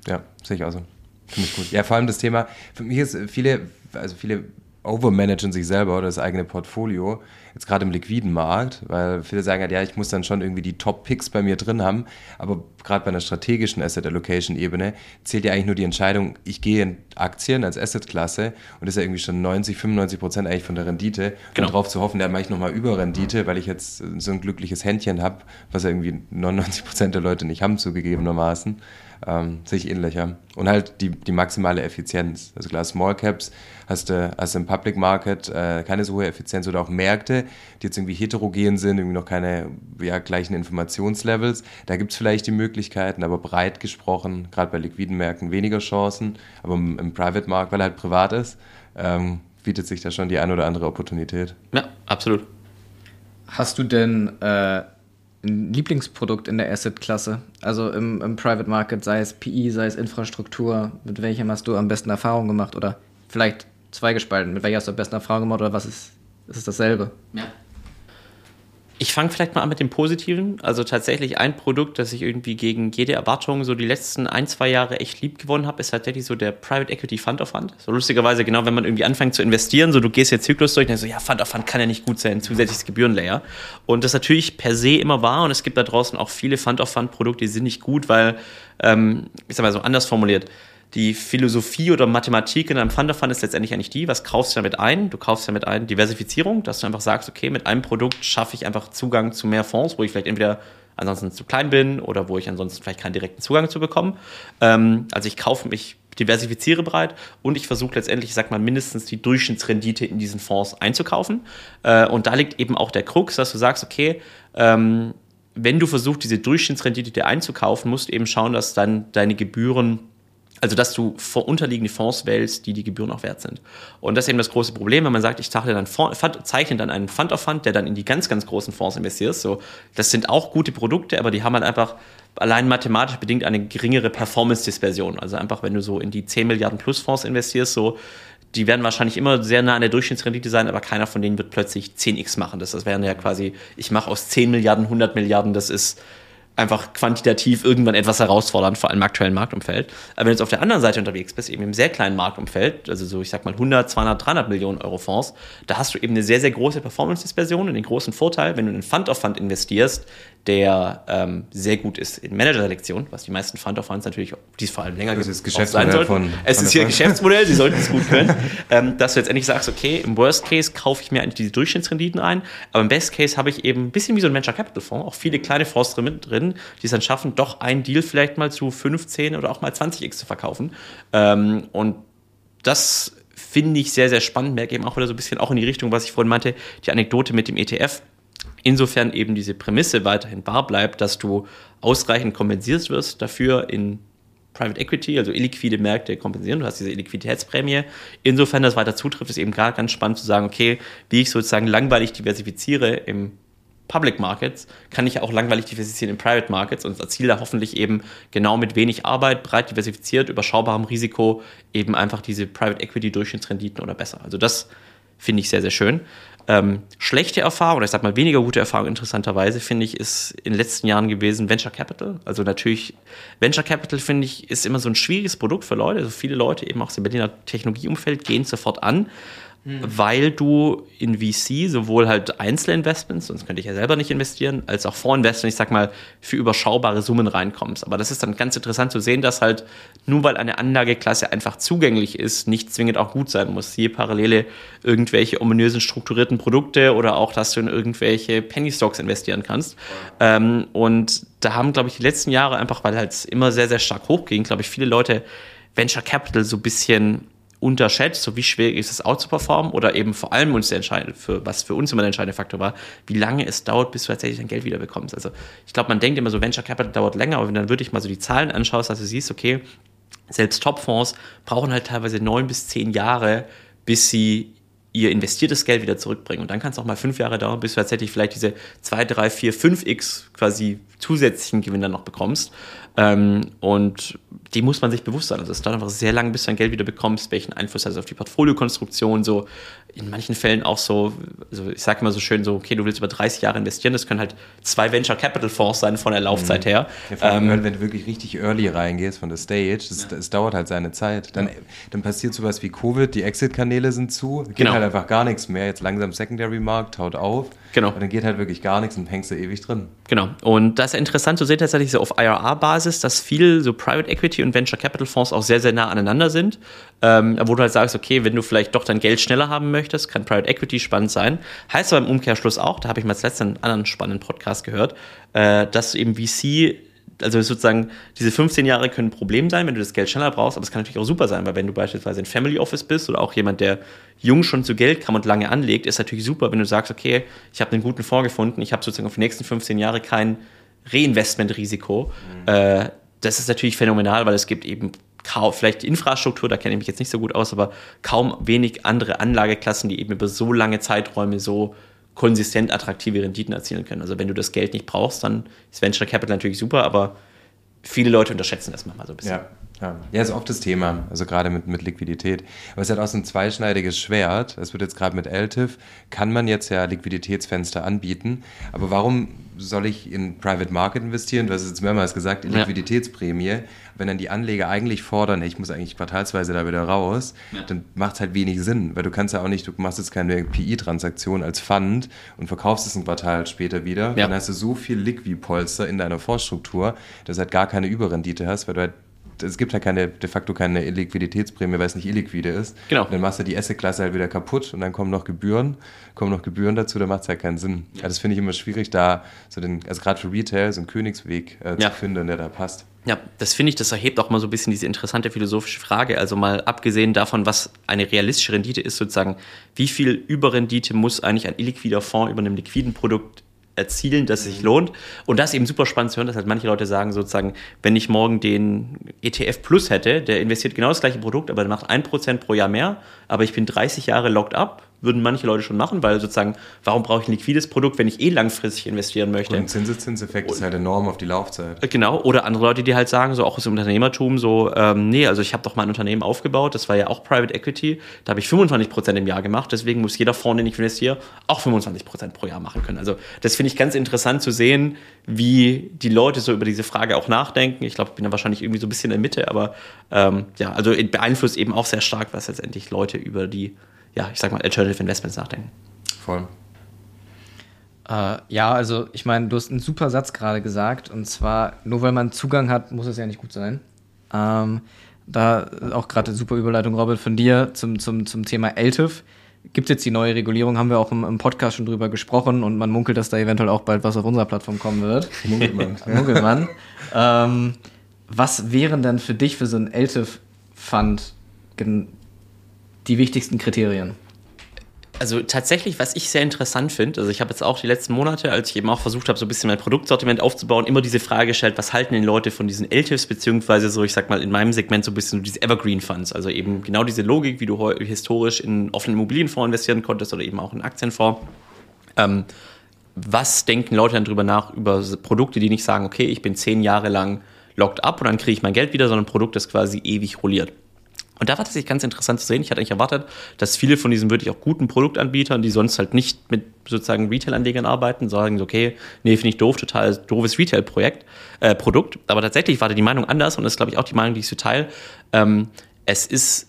[0.06, 0.82] Ja, sehe ich auch so.
[1.26, 1.70] Finde ich gut.
[1.70, 4.44] Ja, vor allem das Thema, für mich ist viele, also viele
[4.82, 7.22] overmanagen sich selber oder das eigene Portfolio,
[7.58, 10.62] jetzt gerade im liquiden Markt, weil viele sagen halt, ja, ich muss dann schon irgendwie
[10.62, 12.04] die Top-Picks bei mir drin haben,
[12.38, 14.94] aber gerade bei einer strategischen Asset-Allocation-Ebene
[15.24, 18.96] zählt ja eigentlich nur die Entscheidung, ich gehe in Aktien als Asset-Klasse und das ist
[18.96, 21.36] ja irgendwie schon 90, 95 Prozent eigentlich von der Rendite.
[21.54, 21.66] Genau.
[21.66, 24.84] und darauf zu hoffen, da mache ich nochmal Überrendite, weil ich jetzt so ein glückliches
[24.84, 25.38] Händchen habe,
[25.72, 28.80] was ja irgendwie 99 Prozent der Leute nicht haben, zugegebenermaßen
[29.26, 30.36] ähm, sehe ich ähnlich, ja.
[30.56, 32.52] Und halt die, die maximale Effizienz.
[32.54, 33.50] Also klar, Small Caps
[33.86, 37.44] hast du, hast im Public Market äh, keine so hohe Effizienz oder auch Märkte,
[37.80, 41.62] die jetzt irgendwie heterogen sind, irgendwie noch keine ja, gleichen Informationslevels.
[41.86, 46.36] Da gibt es vielleicht die Möglichkeiten, aber breit gesprochen, gerade bei liquiden Märkten weniger Chancen,
[46.62, 48.58] aber im, im Private Markt, weil er halt privat ist,
[48.96, 51.54] ähm, bietet sich da schon die ein oder andere Opportunität.
[51.72, 52.46] Ja, absolut.
[53.48, 54.82] Hast du denn äh
[55.42, 57.40] Lieblingsprodukt in der Asset-Klasse?
[57.60, 61.76] Also im, im Private Market, sei es PI, sei es Infrastruktur, mit welchem hast du
[61.76, 62.74] am besten Erfahrung gemacht?
[62.74, 66.12] Oder vielleicht zweigespalten, mit welcher hast du am besten Erfahrung gemacht oder was ist,
[66.48, 67.10] ist es dasselbe?
[67.32, 67.44] Ja.
[69.00, 70.60] Ich fange vielleicht mal an mit dem Positiven.
[70.60, 74.68] Also tatsächlich ein Produkt, das ich irgendwie gegen jede Erwartung so die letzten ein, zwei
[74.68, 77.74] Jahre echt lieb gewonnen habe, ist tatsächlich so der Private Equity Fund of Fund.
[77.78, 80.88] So lustigerweise, genau wenn man irgendwie anfängt zu investieren, so du gehst jetzt Zyklus durch,
[80.88, 83.42] dann so, ja, Fund of Fund kann ja nicht gut sein, zusätzliches Gebührenlayer.
[83.86, 86.80] Und das natürlich per se immer wahr und es gibt da draußen auch viele Fund
[86.80, 88.36] of Fund Produkte, die sind nicht gut, weil,
[88.82, 90.46] ähm, ich sag mal so anders formuliert,
[90.94, 94.54] die Philosophie oder Mathematik in einem Fund of Fund ist letztendlich eigentlich die, was kaufst
[94.54, 95.10] du damit ein?
[95.10, 98.66] Du kaufst damit ein Diversifizierung, dass du einfach sagst, okay, mit einem Produkt schaffe ich
[98.66, 100.60] einfach Zugang zu mehr Fonds, wo ich vielleicht entweder
[100.96, 104.16] ansonsten zu klein bin oder wo ich ansonsten vielleicht keinen direkten Zugang zu bekomme.
[104.60, 109.04] Ähm, also ich kaufe mich, diversifiziere breit und ich versuche letztendlich, ich sag mal, mindestens
[109.04, 111.42] die Durchschnittsrendite in diesen Fonds einzukaufen.
[111.84, 114.20] Äh, und da liegt eben auch der Krux, dass du sagst, okay,
[114.54, 115.14] ähm,
[115.54, 120.00] wenn du versuchst, diese Durchschnittsrendite dir einzukaufen, musst du eben schauen, dass dann deine Gebühren
[120.60, 123.60] also, dass du unterliegende Fonds wählst, die die Gebühren auch wert sind.
[124.00, 126.76] Und das ist eben das große Problem, wenn man sagt, ich zeichne dann, Fonds, zeichne
[126.76, 129.34] dann einen Fund of Fund, der dann in die ganz, ganz großen Fonds investiert.
[129.34, 129.60] So,
[129.94, 131.94] das sind auch gute Produkte, aber die haben halt einfach
[132.36, 135.18] allein mathematisch bedingt eine geringere Performance-Dispersion.
[135.18, 137.98] Also einfach, wenn du so in die 10 Milliarden plus Fonds investierst, so,
[138.54, 141.50] die werden wahrscheinlich immer sehr nah an der Durchschnittsrendite sein, aber keiner von denen wird
[141.50, 142.58] plötzlich 10x machen.
[142.58, 146.00] Das, das wären ja quasi, ich mache aus 10 Milliarden 100 Milliarden, das ist
[146.58, 149.92] einfach quantitativ irgendwann etwas herausfordernd, vor allem im aktuellen Marktumfeld.
[150.16, 152.90] Aber wenn du jetzt auf der anderen Seite unterwegs bist, eben im sehr kleinen Marktumfeld,
[152.90, 155.34] also so ich sag mal 100, 200, 300 Millionen Euro Fonds,
[155.66, 158.72] da hast du eben eine sehr, sehr große Performance-Dispersion und den großen Vorteil, wenn du
[158.72, 160.06] in Fund of Fund investierst,
[160.48, 164.64] der ähm, sehr gut ist in Manager-Selektion, was die meisten Fund of Funds natürlich, die
[164.64, 166.06] es vor allem länger das ist Geschäftsmodell sein sollten.
[166.06, 168.34] Von es ist hier Geschäftsmodell, sie sollten es gut können,
[168.70, 171.50] ähm, dass du jetzt endlich sagst, okay, im Worst Case kaufe ich mir eigentlich diese
[171.50, 172.40] Durchschnittsrenditen ein,
[172.72, 175.06] aber im Best Case habe ich eben ein bisschen wie so ein Venture Capital Fonds,
[175.06, 178.50] auch viele kleine Fonds drin, drin die es dann schaffen, doch einen Deal vielleicht mal
[178.50, 180.72] zu 15 oder auch mal 20x zu verkaufen.
[181.12, 181.96] Ähm, und
[182.62, 185.58] das finde ich sehr, sehr spannend, merke eben auch wieder so ein bisschen auch in
[185.58, 186.54] die Richtung, was ich vorhin meinte,
[186.86, 188.00] die Anekdote mit dem ETF
[188.62, 191.46] Insofern eben diese Prämisse weiterhin wahr bleibt, dass du
[191.80, 194.00] ausreichend kompensiert wirst dafür in
[194.54, 196.60] Private Equity, also illiquide Märkte kompensieren.
[196.60, 197.84] Du hast diese Liquiditätsprämie.
[198.24, 200.78] Insofern das weiter zutrifft, ist eben gerade ganz spannend zu sagen, okay,
[201.10, 203.32] wie ich sozusagen langweilig diversifiziere im
[203.86, 208.02] Public Markets, kann ich auch langweilig diversifizieren in Private Markets und erziele da hoffentlich eben
[208.32, 213.94] genau mit wenig Arbeit, breit diversifiziert, überschaubarem Risiko eben einfach diese Private Equity Durchschnittsrenditen oder
[213.94, 214.20] besser.
[214.22, 214.68] Also das
[215.16, 216.00] finde ich sehr, sehr schön.
[216.50, 220.54] Ähm, schlechte Erfahrung, oder ich sag mal weniger gute Erfahrung interessanterweise, finde ich, ist in
[220.54, 222.20] den letzten Jahren gewesen Venture Capital.
[222.24, 222.94] Also natürlich,
[223.38, 226.00] Venture Capital, finde ich, ist immer so ein schwieriges Produkt für Leute.
[226.00, 229.10] Also viele Leute eben auch aus dem Berliner Technologieumfeld gehen sofort an
[229.64, 229.80] Mhm.
[229.82, 234.86] weil du in VC sowohl halt Einzelinvestments, sonst könnte ich ja selber nicht investieren, als
[234.86, 235.90] auch Vorinvestments, ich sag mal,
[236.20, 237.84] für überschaubare Summen reinkommst.
[237.84, 239.64] Aber das ist dann ganz interessant zu sehen, dass halt
[240.06, 243.76] nur weil eine Anlageklasse einfach zugänglich ist, nicht zwingend auch gut sein muss.
[243.76, 244.46] Je Parallele
[244.84, 249.76] irgendwelche ominösen strukturierten Produkte oder auch, dass du in irgendwelche Penny Stocks investieren kannst.
[250.20, 253.80] Ähm, und da haben, glaube ich, die letzten Jahre einfach, weil halt immer sehr, sehr
[253.80, 255.24] stark hochging, glaube ich, viele Leute
[255.74, 257.26] Venture Capital so ein bisschen
[257.60, 261.16] unterschätzt, so wie schwierig ist es out zu performen oder eben vor allem uns entscheidend,
[261.16, 262.74] für was für uns immer der entscheidende Faktor war,
[263.06, 265.14] wie lange es dauert, bis du tatsächlich dein Geld wieder bekommst.
[265.14, 265.30] Also
[265.66, 267.92] ich glaube, man denkt immer so, Venture Capital dauert länger, aber wenn du dann wirklich
[267.92, 269.60] mal so die Zahlen anschaust, dass du siehst, okay,
[270.30, 273.44] selbst Topfonds brauchen halt teilweise neun bis zehn Jahre,
[273.84, 274.52] bis sie
[275.00, 276.42] ihr investiertes Geld wieder zurückbringen.
[276.42, 279.04] Und dann kann es auch mal fünf Jahre dauern, bis du tatsächlich vielleicht diese zwei,
[279.04, 282.52] drei, vier, fünf x quasi zusätzlichen Gewinn dann noch bekommst.
[282.96, 284.18] Ähm, und
[284.54, 285.40] die muss man sich bewusst sein.
[285.40, 287.92] Also es dauert einfach sehr lange, bis du dein Geld wieder bekommst, welchen Einfluss hat
[287.92, 289.46] es auf die Portfoliokonstruktion, so
[289.98, 291.12] in manchen Fällen auch so,
[291.50, 294.06] also ich sage immer so schön so, okay, du willst über 30 Jahre investieren, das
[294.06, 296.70] können halt zwei Venture Capital Fonds sein von der Laufzeit mhm.
[296.70, 296.86] her.
[297.10, 300.18] Ja, vor allem, ähm, wenn du wirklich richtig early reingehst von der Stage, es ja.
[300.30, 301.36] dauert halt seine Zeit.
[301.36, 301.48] Dann,
[301.90, 304.72] dann passiert sowas wie Covid, die Exit-Kanäle sind zu, geht genau.
[304.72, 305.66] halt einfach gar nichts mehr.
[305.66, 307.50] Jetzt langsam Secondary-Markt, haut auf.
[307.72, 307.88] Genau.
[307.88, 309.88] Und dann geht halt wirklich gar nichts und hängst du ewig drin.
[310.08, 310.30] Genau.
[310.42, 314.42] Und das ist interessant zu sehen, tatsächlich so auf IRA-Basis, dass viel so Private Equity
[314.42, 316.58] und Venture Capital Fonds auch sehr, sehr nah aneinander sind.
[317.02, 319.87] Ähm, wo du halt sagst, okay, wenn du vielleicht doch dein Geld schneller haben möchtest,
[320.08, 321.38] kann Private Equity spannend sein.
[321.72, 324.64] Heißt aber im Umkehrschluss auch, da habe ich mal als letzten einen anderen spannenden Podcast
[324.64, 324.94] gehört,
[325.32, 326.76] äh, dass eben VC
[327.22, 330.56] also sozusagen, diese 15 Jahre können ein Problem sein, wenn du das Geld schneller brauchst,
[330.56, 333.08] aber es kann natürlich auch super sein, weil wenn du beispielsweise ein Family Office bist
[333.08, 333.78] oder auch jemand, der
[334.20, 337.24] jung schon zu Geld kam und lange anlegt, ist natürlich super, wenn du sagst, okay,
[337.52, 340.38] ich habe einen guten Fonds gefunden, ich habe sozusagen auf die nächsten 15 Jahre kein
[340.86, 342.12] Reinvestmentrisiko.
[342.46, 342.52] Mhm.
[342.52, 344.92] Äh, das ist natürlich phänomenal, weil es gibt eben
[345.28, 347.70] kaum, vielleicht Infrastruktur, da kenne ich mich jetzt nicht so gut aus, aber
[348.00, 351.74] kaum wenig andere Anlageklassen, die eben über so lange Zeiträume so
[352.14, 354.00] konsistent attraktive Renditen erzielen können.
[354.00, 357.16] Also wenn du das Geld nicht brauchst, dann ist Venture Capital natürlich super, aber
[357.82, 359.32] viele Leute unterschätzen das manchmal so ein bisschen.
[359.32, 359.48] Ja.
[359.80, 362.44] Ja, ja ist oft das Thema, also gerade mit, mit Liquidität.
[362.72, 364.58] Aber es ist halt auch so ein zweischneidiges Schwert.
[364.58, 365.78] Es wird jetzt gerade mit LTIF,
[366.10, 368.42] kann man jetzt ja Liquiditätsfenster anbieten.
[368.72, 371.46] Aber warum soll ich in Private Market investieren?
[371.46, 373.48] Du hast es jetzt mehrmals gesagt, in Liquiditätsprämie.
[373.48, 373.60] Ja.
[373.96, 377.62] Wenn dann die Anleger eigentlich fordern, ich muss eigentlich quartalsweise da wieder raus, ja.
[377.62, 380.12] dann macht es halt wenig Sinn, weil du kannst ja auch nicht, du machst jetzt
[380.12, 384.14] keine PI-Transaktion als Fund und verkaufst es ein Quartal später wieder.
[384.14, 388.46] Dann hast du so viel Liquidpolster in deiner Vorstruktur, dass du halt gar keine Überrendite
[388.46, 388.92] hast, weil du halt
[389.42, 392.76] es gibt halt keine, de facto keine Liquiditätsprämie, weil es nicht illiquide ist.
[392.88, 393.04] Genau.
[393.04, 395.76] Und dann machst du die Asset-Klasse halt wieder kaputt und dann kommen noch Gebühren,
[396.14, 397.86] kommen noch Gebühren dazu, dann macht es halt keinen Sinn.
[397.94, 398.04] Ja.
[398.04, 400.86] Also das finde ich immer schwierig, da so den, also gerade für Retail so einen
[400.86, 401.90] Königsweg äh, ja.
[401.90, 402.86] zu finden, der da passt.
[403.04, 406.18] Ja, das finde ich, das erhebt auch mal so ein bisschen diese interessante philosophische Frage.
[406.18, 409.36] Also mal abgesehen davon, was eine realistische Rendite ist, sozusagen,
[409.76, 413.42] wie viel Überrendite muss eigentlich ein illiquider Fonds über einem liquiden Produkt
[413.78, 414.92] erzielen, dass es sich lohnt.
[415.26, 417.96] Und das ist eben super spannend zu hören, dass halt manche Leute sagen, sozusagen, wenn
[417.96, 421.90] ich morgen den ETF Plus hätte, der investiert genau das gleiche Produkt, aber der macht
[421.90, 422.98] 1% pro Jahr mehr,
[423.28, 427.02] aber ich bin 30 Jahre locked up, würden manche Leute schon machen, weil sozusagen, warum
[427.02, 429.56] brauche ich ein liquides Produkt, wenn ich eh langfristig investieren möchte?
[429.56, 431.82] Und Zinseszinseffekt ist halt enorm auf die Laufzeit.
[431.82, 435.08] Äh, genau, oder andere Leute, die halt sagen, so auch aus dem Unternehmertum, so, ähm,
[435.08, 438.30] nee, also ich habe doch mein Unternehmen aufgebaut, das war ja auch Private Equity, da
[438.30, 442.30] habe ich 25% im Jahr gemacht, deswegen muss jeder Fonds, den ich investiere, auch 25%
[442.30, 442.98] pro Jahr machen können.
[442.98, 444.96] Also das finde ich ganz interessant zu sehen,
[445.26, 447.84] wie die Leute so über diese Frage auch nachdenken.
[447.84, 449.74] Ich glaube, ich bin da wahrscheinlich irgendwie so ein bisschen in der Mitte, aber
[450.10, 453.76] ähm, ja, also beeinflusst eben auch sehr stark, was letztendlich Leute über die
[454.14, 455.70] ja, ich sag mal, Alternative Investments nachdenken.
[456.24, 456.46] Voll.
[458.08, 462.02] Äh, ja, also ich meine, du hast einen super Satz gerade gesagt und zwar, nur
[462.02, 463.80] weil man Zugang hat, muss es ja nicht gut sein.
[464.32, 464.80] Ähm,
[465.26, 469.22] da auch gerade eine super Überleitung, Robert, von dir zum, zum, zum Thema LTIF.
[469.74, 472.78] Gibt jetzt die neue Regulierung, haben wir auch im, im, Podcast schon drüber gesprochen und
[472.78, 475.28] man munkelt, dass da eventuell auch bald was auf unserer Plattform kommen wird.
[475.44, 475.96] Munkelt man.
[476.14, 476.68] munkelt man.
[477.14, 477.74] Ähm,
[478.28, 481.34] was wären denn für dich für so ein LTIF-Fund
[483.08, 484.14] die wichtigsten Kriterien?
[485.20, 488.52] Also tatsächlich, was ich sehr interessant finde, also ich habe jetzt auch die letzten Monate,
[488.52, 491.48] als ich eben auch versucht habe, so ein bisschen mein Produktsortiment aufzubauen, immer diese Frage
[491.48, 494.72] gestellt, was halten denn Leute von diesen LTIFs, beziehungsweise so, ich sag mal, in meinem
[494.72, 498.60] Segment so ein bisschen diese Evergreen Funds, also eben genau diese Logik, wie du historisch
[498.60, 501.40] in offenen Immobilienfonds investieren konntest oder eben auch in Aktienfonds.
[502.16, 502.44] Ähm,
[503.16, 506.80] was denken Leute dann drüber nach, über Produkte, die nicht sagen, okay, ich bin zehn
[506.82, 507.40] Jahre lang
[507.74, 510.44] locked up und dann kriege ich mein Geld wieder, sondern ein Produkt, das quasi ewig
[510.44, 510.72] rolliert.
[511.38, 512.62] Und da war das ganz interessant zu sehen.
[512.62, 513.26] Ich hatte eigentlich erwartet,
[513.58, 517.86] dass viele von diesen wirklich auch guten Produktanbietern, die sonst halt nicht mit sozusagen Retail-Anlegern
[517.86, 521.24] arbeiten, sagen, okay, nee, finde ich doof, total doofes Retail-Projekt,
[521.60, 522.18] äh, Produkt.
[522.26, 524.34] Aber tatsächlich war da die Meinung anders und das ist, glaube ich, auch die Meinung,
[524.34, 524.88] die ich so teile.
[525.32, 525.68] Ähm,
[526.06, 526.68] es ist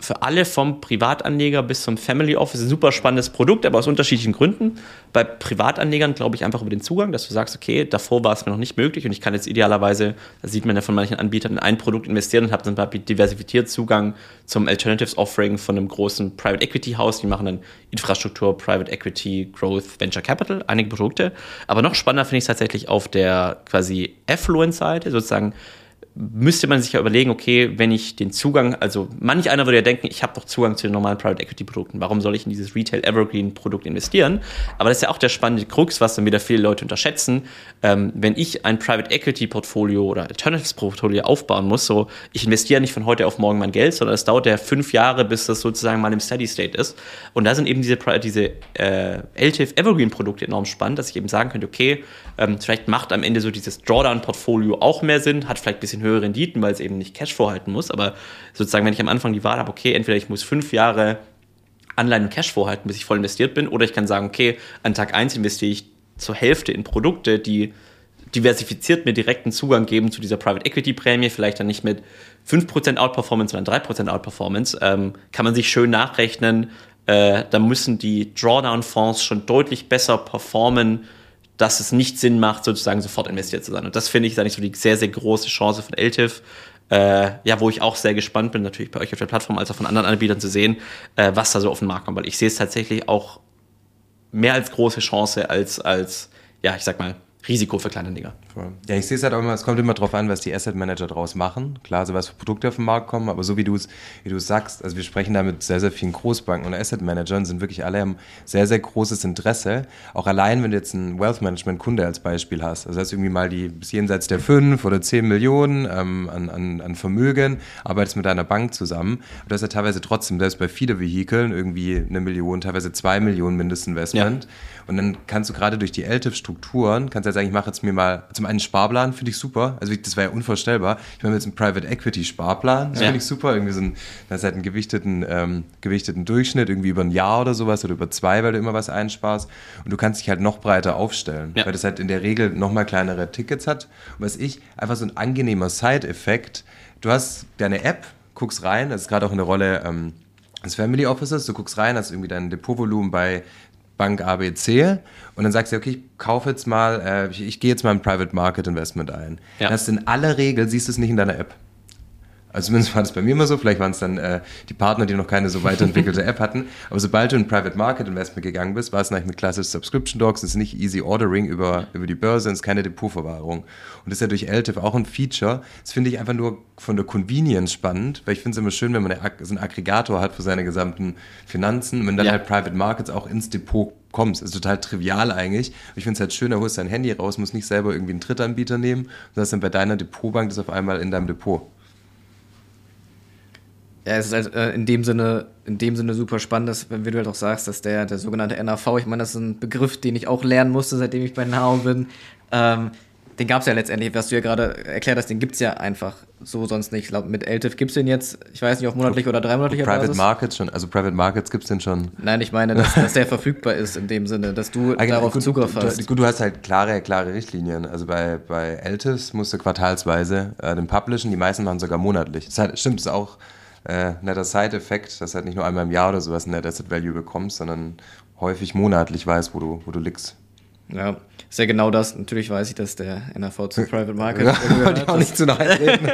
[0.00, 4.32] für alle vom Privatanleger bis zum Family Office ein super spannendes Produkt, aber aus unterschiedlichen
[4.32, 4.78] Gründen.
[5.12, 8.46] Bei Privatanlegern glaube ich einfach über den Zugang, dass du sagst, okay, davor war es
[8.46, 11.18] mir noch nicht möglich und ich kann jetzt idealerweise, das sieht man ja von manchen
[11.18, 14.14] Anbietern, in ein Produkt investieren und habe dann diversifiziert Zugang
[14.46, 17.20] zum Alternatives Offering von einem großen Private Equity Haus.
[17.20, 17.58] Die machen dann
[17.90, 21.32] Infrastruktur, Private Equity, Growth, Venture Capital, einige Produkte.
[21.66, 25.54] Aber noch spannender finde ich es tatsächlich auf der quasi Affluent-Seite, sozusagen
[26.14, 29.82] müsste man sich ja überlegen, okay, wenn ich den Zugang, also manch einer würde ja
[29.82, 32.50] denken, ich habe doch Zugang zu den normalen Private Equity Produkten, warum soll ich in
[32.50, 34.40] dieses Retail Evergreen Produkt investieren?
[34.78, 37.42] Aber das ist ja auch der spannende Krux, was dann wieder viele Leute unterschätzen.
[37.82, 42.80] Ähm, wenn ich ein Private Equity Portfolio oder Alternatives Portfolio aufbauen muss, so ich investiere
[42.80, 45.60] nicht von heute auf morgen mein Geld, sondern es dauert ja fünf Jahre, bis das
[45.60, 46.98] sozusagen mal im Steady State ist.
[47.34, 51.28] Und da sind eben diese, diese äh, LTIF Evergreen Produkte enorm spannend, dass ich eben
[51.28, 52.04] sagen könnte, okay,
[52.38, 55.80] ähm, vielleicht macht am Ende so dieses Drawdown Portfolio auch mehr Sinn, hat vielleicht ein
[55.80, 57.90] bisschen höhere Renditen, weil es eben nicht Cash vorhalten muss.
[57.90, 58.14] Aber
[58.52, 61.18] sozusagen, wenn ich am Anfang die Wahl habe, okay, entweder ich muss fünf Jahre
[61.96, 64.94] Anleihen und Cash vorhalten, bis ich voll investiert bin, oder ich kann sagen, okay, an
[64.94, 65.84] Tag 1 investiere ich
[66.16, 67.72] zur Hälfte in Produkte, die
[68.34, 72.02] diversifiziert mir direkten Zugang geben zu dieser Private Equity Prämie, vielleicht dann nicht mit
[72.48, 76.70] 5% Outperformance, sondern 3% Outperformance, ähm, kann man sich schön nachrechnen.
[77.06, 81.04] Äh, da müssen die Drawdown-Fonds schon deutlich besser performen,
[81.60, 83.84] dass es nicht Sinn macht, sozusagen sofort investiert zu sein.
[83.84, 86.42] Und das finde ich ist eigentlich so die sehr, sehr große Chance von LTIF.
[86.88, 89.70] Äh, ja, wo ich auch sehr gespannt bin, natürlich bei euch auf der Plattform, als
[89.70, 90.78] auch von anderen Anbietern zu sehen,
[91.14, 92.16] äh, was da so auf den Markt kommt.
[92.16, 93.40] Weil ich sehe es tatsächlich auch
[94.32, 96.30] mehr als große Chance als, als
[96.62, 97.14] ja, ich sag mal,
[97.48, 98.34] Risiko für kleine Dinger.
[98.88, 100.74] Ja, ich sehe es halt auch immer, es kommt immer darauf an, was die Asset
[100.74, 101.78] Manager daraus machen.
[101.82, 103.88] Klar, so was für Produkte auf den Markt kommen, aber so wie du es
[104.24, 107.44] wie du sagst, also wir sprechen da mit sehr, sehr vielen Großbanken und Asset Managern,
[107.44, 109.86] sind wirklich alle haben sehr, sehr großes Interesse.
[110.14, 113.30] Auch allein, wenn du jetzt einen Wealth Management Kunde als Beispiel hast, also hast irgendwie
[113.30, 118.16] mal die bis jenseits der 5 oder 10 Millionen ähm, an, an, an Vermögen, arbeitest
[118.16, 119.22] mit deiner Bank zusammen.
[119.48, 123.56] Du hast ja teilweise trotzdem, selbst bei vielen Vehikeln, irgendwie eine Million, teilweise zwei Millionen
[123.56, 124.44] Mindestinvestment.
[124.44, 124.50] Ja.
[124.90, 127.84] Und dann kannst du gerade durch die LTIF-Strukturen, kannst du ja sagen, ich mache jetzt
[127.84, 129.78] mir mal zum einen Sparplan, finde ich super.
[129.78, 130.98] Also das wäre ja unvorstellbar.
[131.16, 133.06] Ich mache jetzt einen Private Equity Sparplan, das ja.
[133.06, 133.54] finde ich super.
[133.54, 133.94] Irgendwie so ein,
[134.28, 137.94] das ist halt einen gewichteten, ähm, gewichteten Durchschnitt, irgendwie über ein Jahr oder sowas oder
[137.94, 139.48] über zwei, weil du immer was einsparst.
[139.84, 141.64] Und du kannst dich halt noch breiter aufstellen, ja.
[141.64, 143.84] weil das halt in der Regel nochmal kleinere Tickets hat.
[144.18, 146.64] Und was ich, einfach so ein angenehmer Side-Effekt,
[147.00, 150.14] du hast deine App, guckst rein, das ist gerade auch eine Rolle ähm,
[150.64, 153.44] des Family Offices, du guckst rein, hast irgendwie dein Depotvolumen bei
[154.00, 154.96] Bank ABC
[155.34, 157.90] und dann sagst du, okay, ich kaufe jetzt mal, äh, ich, ich gehe jetzt mal
[157.90, 159.38] ein Private Market Investment ein.
[159.58, 159.68] Ja.
[159.68, 161.54] Das in aller Regel siehst du es nicht in deiner App.
[162.52, 165.06] Also zumindest war das bei mir immer so, vielleicht waren es dann äh, die Partner,
[165.06, 166.66] die noch keine so weiterentwickelte App hatten.
[166.88, 170.18] Aber sobald du in Private Market Investment gegangen bist, war es eigentlich mit klassischen Subscription
[170.18, 173.58] Docs, es ist nicht Easy Ordering über, über die Börse, es ist keine Depotverwahrung.
[173.60, 173.66] Und
[174.06, 175.62] das ist ja durch LTIF auch ein Feature.
[175.82, 178.92] Das finde ich einfach nur von der Convenience spannend, weil ich finde es immer schön,
[178.94, 182.32] wenn man eine, so einen Aggregator hat für seine gesamten Finanzen, wenn dann ja.
[182.32, 184.42] halt Private Markets auch ins Depot kommst.
[184.42, 185.72] Das ist total trivial eigentlich.
[185.94, 188.12] Ich finde es halt schön, da holst du dein Handy raus, musst nicht selber irgendwie
[188.12, 191.62] einen Drittanbieter nehmen, sondern dann bei deiner Depotbank das auf einmal in deinem Depot.
[194.06, 197.04] Ja, es ist halt äh, in dem Sinne, in dem Sinne super spannend, dass, wenn
[197.04, 200.00] du halt auch sagst, dass der, der sogenannte NAV, ich meine, das ist ein Begriff,
[200.00, 202.06] den ich auch lernen musste, seitdem ich bei NAO bin.
[202.50, 202.92] Ähm,
[203.40, 205.72] den gab es ja letztendlich, was du ja gerade erklärt hast, den gibt es ja
[205.72, 207.04] einfach so sonst nicht.
[207.04, 209.84] Ich glaube, mit LTIF gibt es den jetzt, ich weiß nicht, auf monatlich oder dreimonatlicher
[209.84, 210.16] Private Basis.
[210.18, 212.10] Markets schon, also Private Markets gibt es den schon.
[212.18, 215.32] Nein, ich meine, dass, dass der verfügbar ist in dem Sinne, dass du Eigentlich, darauf
[215.32, 216.06] gut, Zugriff hast.
[216.06, 217.86] Gut, du hast halt klare, klare Richtlinien.
[217.86, 222.44] Also bei, bei LTIFs musst du quartalsweise äh, den publishen, die meisten machen sogar monatlich.
[222.44, 223.38] Das halt, stimmt, das ist auch
[223.84, 226.66] äh, netter Side-Effekt, dass du halt nicht nur einmal im Jahr oder sowas ein Net
[226.66, 227.96] Asset Value bekommst, sondern
[228.40, 230.36] häufig monatlich weißt, wo du, wo du liegst.
[230.88, 231.16] Ja,
[231.48, 232.16] ist ja genau das.
[232.16, 235.46] Natürlich weiß ich, dass der NAV zu Private Market ja, wollte ich auch nicht zu
[235.46, 236.08] nahe reden.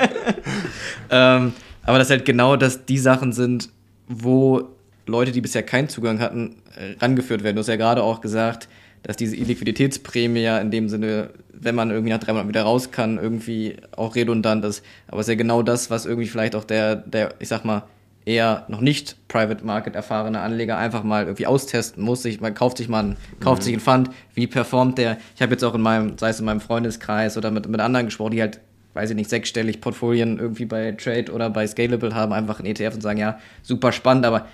[1.10, 1.52] ähm,
[1.82, 3.70] aber das halt genau dass die Sachen sind,
[4.08, 4.68] wo
[5.06, 6.56] Leute, die bisher keinen Zugang hatten,
[7.00, 7.56] rangeführt werden.
[7.56, 8.68] Du hast ja gerade auch gesagt,
[9.06, 12.90] dass diese Illiquiditätsprämie ja in dem Sinne, wenn man irgendwie nach drei Monaten wieder raus
[12.90, 14.84] kann, irgendwie auch redundant ist.
[15.06, 17.84] Aber es ist ja genau das, was irgendwie vielleicht auch der, der, ich sag mal,
[18.24, 22.24] eher noch nicht Private Market erfahrene Anleger einfach mal irgendwie austesten muss.
[22.24, 23.64] Ich, man kauft sich mal einen, kauft mhm.
[23.64, 25.18] sich einen Fund, wie performt der?
[25.36, 28.06] Ich habe jetzt auch in meinem, sei es in meinem Freundeskreis oder mit, mit anderen
[28.06, 28.58] gesprochen, die halt,
[28.94, 32.94] weiß ich nicht, sechsstellig Portfolien irgendwie bei Trade oder bei Scalable haben, einfach einen ETF
[32.94, 34.48] und sagen, ja, super spannend, aber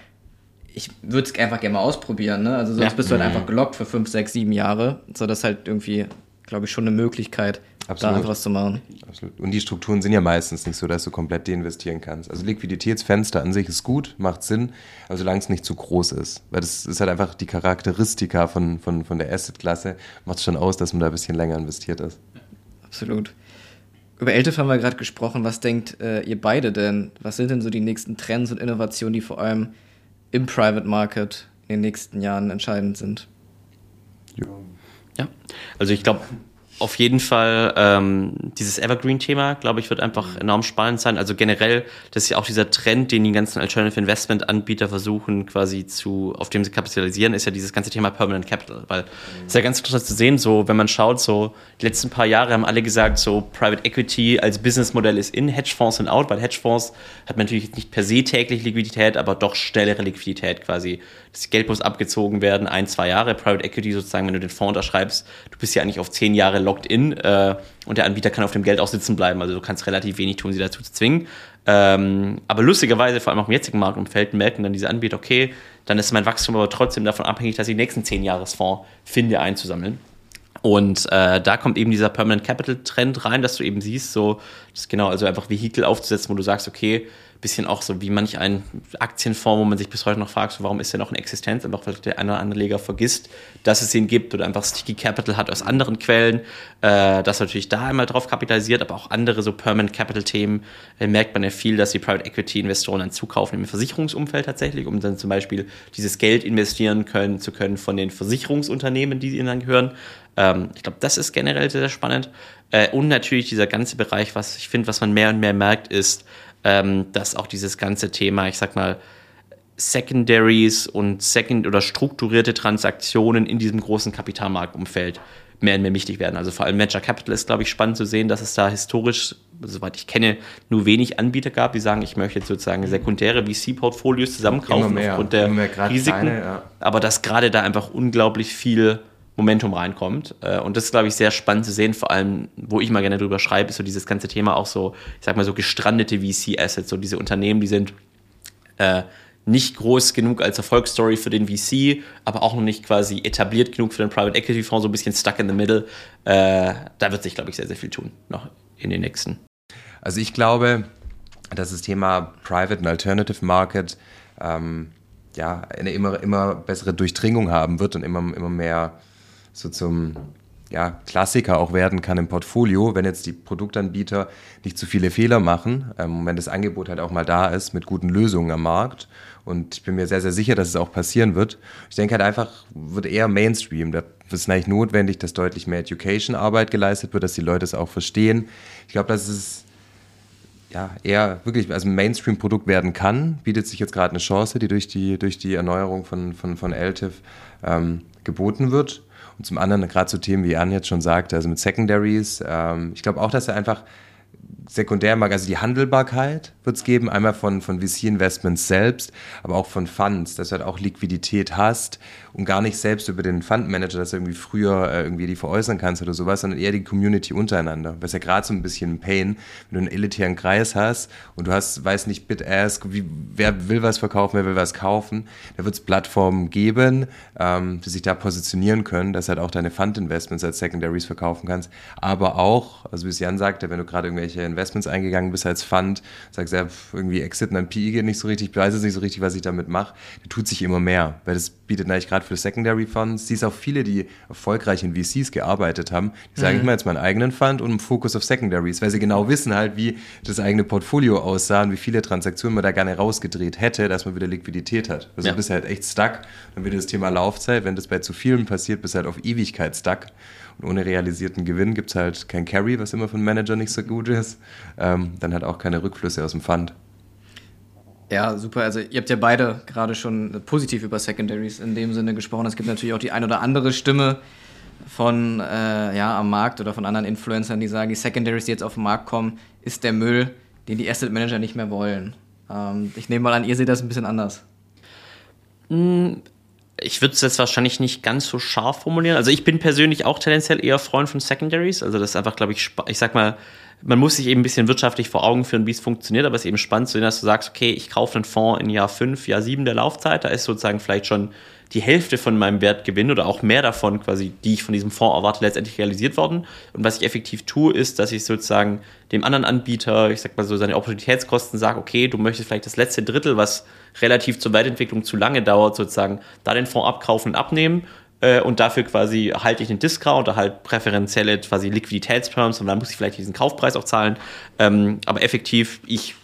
[0.75, 2.57] ich würde es einfach gerne mal ausprobieren, ne?
[2.57, 2.97] Also sonst ja.
[2.97, 3.29] bist du halt mhm.
[3.29, 5.01] einfach gelockt für fünf, sechs, sieben Jahre.
[5.17, 6.07] So, das ist halt irgendwie,
[6.47, 8.03] glaube ich, schon eine Möglichkeit, Absolut.
[8.03, 8.81] da einfach was zu machen.
[9.07, 9.39] Absolut.
[9.41, 12.31] Und die Strukturen sind ja meistens nicht so, dass du komplett deinvestieren kannst.
[12.31, 14.73] Also Liquiditätsfenster an sich ist gut, macht Sinn,
[15.09, 16.43] aber solange es nicht zu groß ist.
[16.51, 20.57] Weil das ist halt einfach die Charakteristika von, von, von der Asset-Klasse, macht es schon
[20.57, 22.19] aus, dass man da ein bisschen länger investiert ist.
[22.85, 23.35] Absolut.
[24.19, 25.43] Über LTIF haben wir gerade gesprochen.
[25.43, 27.11] Was denkt äh, ihr beide denn?
[27.21, 29.71] Was sind denn so die nächsten Trends und Innovationen, die vor allem
[30.33, 33.29] im Private Market in den nächsten Jahren entscheidend sind.
[35.19, 35.29] Ja,
[35.79, 36.23] also ich glaube,
[36.83, 41.17] auf jeden Fall ähm, dieses Evergreen-Thema, glaube ich, wird einfach enorm spannend sein.
[41.17, 45.87] Also generell, das ist ja auch dieser Trend, den die ganzen Alternative Investment-Anbieter versuchen, quasi
[45.87, 48.83] zu, auf dem sie kapitalisieren, ist ja dieses ganze Thema Permanent Capital.
[48.89, 49.05] Weil
[49.41, 52.27] es ist ja ganz interessant zu sehen, so, wenn man schaut, so, die letzten paar
[52.27, 56.41] Jahre haben alle gesagt, so, Private Equity als Businessmodell ist in, Hedgefonds sind out, weil
[56.41, 56.93] Hedgefonds
[57.29, 60.99] hat man natürlich nicht per se täglich Liquidität, aber doch schnellere Liquidität quasi.
[61.33, 63.35] Das Geld muss abgezogen werden, ein, zwei Jahre.
[63.35, 66.59] Private Equity sozusagen, wenn du den Fonds unterschreibst, du bist ja eigentlich auf zehn Jahre
[66.73, 67.57] locked in äh,
[67.87, 69.41] und der Anbieter kann auf dem Geld auch sitzen bleiben.
[69.43, 71.27] Also du kannst relativ wenig tun, sie dazu zu zwingen.
[71.67, 75.53] Ähm, aber lustigerweise, vor allem auch im jetzigen Marktumfeld, merken dann diese Anbieter, okay,
[75.85, 79.99] dann ist mein Wachstum aber trotzdem davon abhängig, dass ich den nächsten 10-Jahres-Fonds finde, einzusammeln.
[80.63, 84.41] Und äh, da kommt eben dieser Permanent Capital Trend rein, dass du eben siehst, so,
[84.73, 87.09] das genau, also einfach Vehikel aufzusetzen, wo du sagst, okay,
[87.43, 88.63] bisschen auch so wie manch ein
[89.01, 91.65] Aktienfonds, wo man sich bis heute noch fragt, so, warum ist der noch in Existenz?
[91.65, 93.29] Einfach weil der eine oder andere vergisst,
[93.65, 96.41] dass es ihn gibt oder einfach Sticky Capital hat aus anderen Quellen,
[96.81, 100.63] äh, das natürlich da einmal drauf kapitalisiert, aber auch andere so Permanent Capital Themen
[101.01, 104.87] äh, merkt man ja viel, dass die Private Equity Investoren dann zukaufen im Versicherungsumfeld tatsächlich,
[104.87, 105.67] um dann zum Beispiel
[105.97, 109.91] dieses Geld investieren können zu können von den Versicherungsunternehmen, die ihnen dann gehören.
[110.37, 112.31] Ähm, ich glaube, das ist generell sehr, sehr spannend.
[112.71, 115.89] Äh, und natürlich dieser ganze Bereich, was ich finde, was man mehr und mehr merkt,
[115.89, 116.25] ist,
[116.65, 118.99] ähm, dass auch dieses ganze Thema, ich sag mal,
[119.77, 125.21] Secondaries und Second oder strukturierte Transaktionen in diesem großen Kapitalmarktumfeld
[125.61, 126.37] mehr und mehr wichtig werden.
[126.37, 129.37] Also vor allem Venture Capital ist, glaube ich, spannend zu sehen, dass es da historisch,
[129.61, 130.37] soweit ich kenne,
[130.69, 135.33] nur wenig Anbieter gab, die sagen, ich möchte jetzt sozusagen sekundäre VC-Portfolios zusammenkaufen mehr, aufgrund
[135.33, 135.51] der
[135.89, 136.21] Risiken.
[136.21, 136.63] Kleine, ja.
[136.81, 138.99] Aber dass gerade da einfach unglaublich viel
[139.37, 140.35] Momentum reinkommt.
[140.41, 143.01] Äh, und das ist, glaube ich, sehr spannend zu sehen, vor allem, wo ich mal
[143.01, 146.21] gerne drüber schreibe, ist so dieses ganze Thema auch so, ich sag mal so gestrandete
[146.21, 147.95] VC-Assets, so diese Unternehmen, die sind
[148.79, 149.03] äh,
[149.45, 153.93] nicht groß genug als Erfolgsstory für den VC, aber auch noch nicht quasi etabliert genug
[153.93, 155.87] für den Private Equity Fonds, so ein bisschen stuck in the middle.
[156.25, 159.41] Äh, da wird sich, glaube ich, sehr, sehr viel tun, noch in den nächsten.
[160.01, 160.85] Also ich glaube,
[161.55, 163.97] dass das Thema Private und Alternative Market
[164.41, 164.93] ähm,
[165.37, 169.01] ja, eine immer, immer bessere Durchdringung haben wird und immer, immer mehr
[169.53, 170.17] so zum
[170.73, 174.29] ja, Klassiker auch werden kann im Portfolio, wenn jetzt die Produktanbieter
[174.65, 177.85] nicht zu viele Fehler machen, ähm, wenn das Angebot halt auch mal da ist mit
[177.85, 179.07] guten Lösungen am Markt.
[179.45, 181.59] Und ich bin mir sehr, sehr sicher, dass es auch passieren wird.
[181.91, 183.93] Ich denke halt einfach, wird eher Mainstream.
[183.93, 187.89] Da ist eigentlich notwendig, dass deutlich mehr Education-Arbeit geleistet wird, dass die Leute es auch
[187.89, 188.49] verstehen.
[188.87, 189.65] Ich glaube, dass es
[190.71, 194.89] ja, eher wirklich ein Mainstream-Produkt werden kann, bietet sich jetzt gerade eine Chance, die durch
[194.89, 197.21] die, durch die Erneuerung von, von, von LTIF
[197.63, 199.03] ähm, geboten wird.
[199.39, 202.43] Und zum anderen gerade so Themen, wie Jan jetzt schon sagte, also mit Secondaries.
[202.47, 203.83] Ähm, ich glaube auch, dass er einfach
[204.69, 209.13] Sekundärmarkt, also die Handelbarkeit wird es geben, einmal von, von VC-Investments selbst,
[209.43, 211.99] aber auch von Funds, dass du halt auch Liquidität hast
[212.33, 215.79] und gar nicht selbst über den Fundmanager, dass du irgendwie früher äh, irgendwie die veräußern
[215.79, 217.97] kannst oder sowas, sondern eher die Community untereinander.
[218.01, 219.37] Das ist ja gerade so ein bisschen ein Pain,
[219.71, 223.99] wenn du einen elitären Kreis hast und du hast, weiß nicht, Bid-Ask, wer will was
[223.99, 227.07] verkaufen, wer will was kaufen, da wird es Plattformen geben,
[227.39, 231.71] ähm, die sich da positionieren können, dass halt auch deine Fund-Investments als Secondaries verkaufen kannst,
[231.97, 235.63] aber auch, also wie es Jan sagte, wenn du gerade irgendwelche Investments eingegangen bist als
[235.63, 238.83] Fund, sagst ja, irgendwie Exit und dann PI geht nicht so richtig, ich weiß es
[238.83, 241.91] nicht so richtig, was ich damit mache, da tut sich immer mehr, weil das bietet
[241.91, 246.41] eigentlich gerade für Secondary Funds, siehst auch viele, die erfolgreich in VCs gearbeitet haben, die
[246.41, 246.61] sagen, mhm.
[246.61, 249.55] ich mache jetzt meinen eigenen Fund und einen Fokus auf Secondaries, weil sie genau wissen
[249.55, 253.89] halt, wie das eigene Portfolio aussah und wie viele Transaktionen man da gerne rausgedreht hätte,
[253.89, 255.11] dass man wieder Liquidität hat.
[255.17, 255.33] Also ja.
[255.33, 256.21] du bist halt echt stuck,
[256.55, 259.25] dann wird das Thema Laufzeit, wenn das bei zu vielen passiert, bist du halt auf
[259.25, 260.07] Ewigkeit stuck
[260.59, 263.71] und ohne realisierten Gewinn gibt es halt kein Carry, was immer für einen Manager nicht
[263.71, 264.39] so gut ist.
[264.79, 266.73] Ähm, dann hat auch keine Rückflüsse aus dem Fund.
[268.11, 268.63] Ja, super.
[268.63, 272.47] Also ihr habt ja beide gerade schon positiv über Secondaries in dem Sinne gesprochen.
[272.47, 274.19] Es gibt natürlich auch die ein oder andere Stimme
[274.87, 278.63] von äh, ja, am Markt oder von anderen Influencern, die sagen, die Secondaries, die jetzt
[278.63, 280.31] auf den Markt kommen, ist der Müll,
[280.69, 282.15] den die Asset Manager nicht mehr wollen.
[282.51, 284.45] Ähm, ich nehme mal an, ihr seht das ein bisschen anders.
[286.83, 289.17] Ich würde es jetzt wahrscheinlich nicht ganz so scharf formulieren.
[289.17, 291.83] Also ich bin persönlich auch tendenziell eher Freund von Secondaries.
[291.83, 293.37] Also das ist einfach, glaube ich, ich sag mal,
[293.83, 296.43] man muss sich eben ein bisschen wirtschaftlich vor Augen führen, wie es funktioniert, aber es
[296.43, 298.89] ist eben spannend zu sehen, dass du sagst, okay, ich kaufe einen Fonds in Jahr
[298.89, 301.31] 5, Jahr 7 der Laufzeit, da ist sozusagen vielleicht schon
[301.75, 305.17] die Hälfte von meinem Wertgewinn oder auch mehr davon quasi, die ich von diesem Fonds
[305.17, 306.47] erwarte, letztendlich realisiert worden.
[306.73, 310.45] Und was ich effektiv tue, ist, dass ich sozusagen dem anderen Anbieter, ich sag mal
[310.45, 313.65] so, seine Opportunitätskosten sage, okay, du möchtest vielleicht das letzte Drittel, was
[314.01, 317.85] relativ zur Weiterentwicklung zu lange dauert, sozusagen da den Fonds abkaufen und abnehmen
[318.23, 322.79] äh, und dafür quasi halte ich den Discount oder halt präferenzielle quasi Liquiditätsterms und dann
[322.79, 324.17] muss ich vielleicht diesen Kaufpreis auch zahlen.
[324.59, 326.15] Ähm, aber effektiv, ich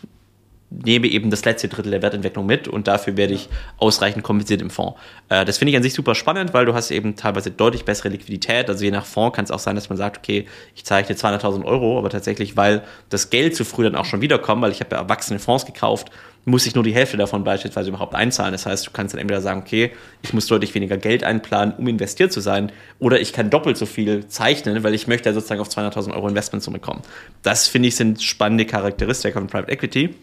[0.70, 3.48] nehme eben das letzte Drittel der Wertentwicklung mit und dafür werde ich
[3.78, 4.98] ausreichend kompensiert im Fonds.
[5.28, 8.10] Äh, das finde ich an sich super spannend, weil du hast eben teilweise deutlich bessere
[8.10, 8.68] Liquidität.
[8.68, 11.64] Also je nach Fonds kann es auch sein, dass man sagt, okay, ich zeichne 200.000
[11.64, 14.94] Euro, aber tatsächlich, weil das Geld zu früh dann auch schon wiederkommt, weil ich habe
[14.94, 16.10] ja erwachsene Fonds gekauft,
[16.44, 18.52] muss ich nur die Hälfte davon beispielsweise überhaupt einzahlen.
[18.52, 19.92] Das heißt, du kannst dann entweder sagen, okay,
[20.22, 23.86] ich muss deutlich weniger Geld einplanen, um investiert zu sein, oder ich kann doppelt so
[23.86, 27.02] viel zeichnen, weil ich möchte ja sozusagen auf 200.000 Euro Investmentsumme kommen.
[27.42, 30.14] Das finde ich sind spannende Charakteristika von Private Equity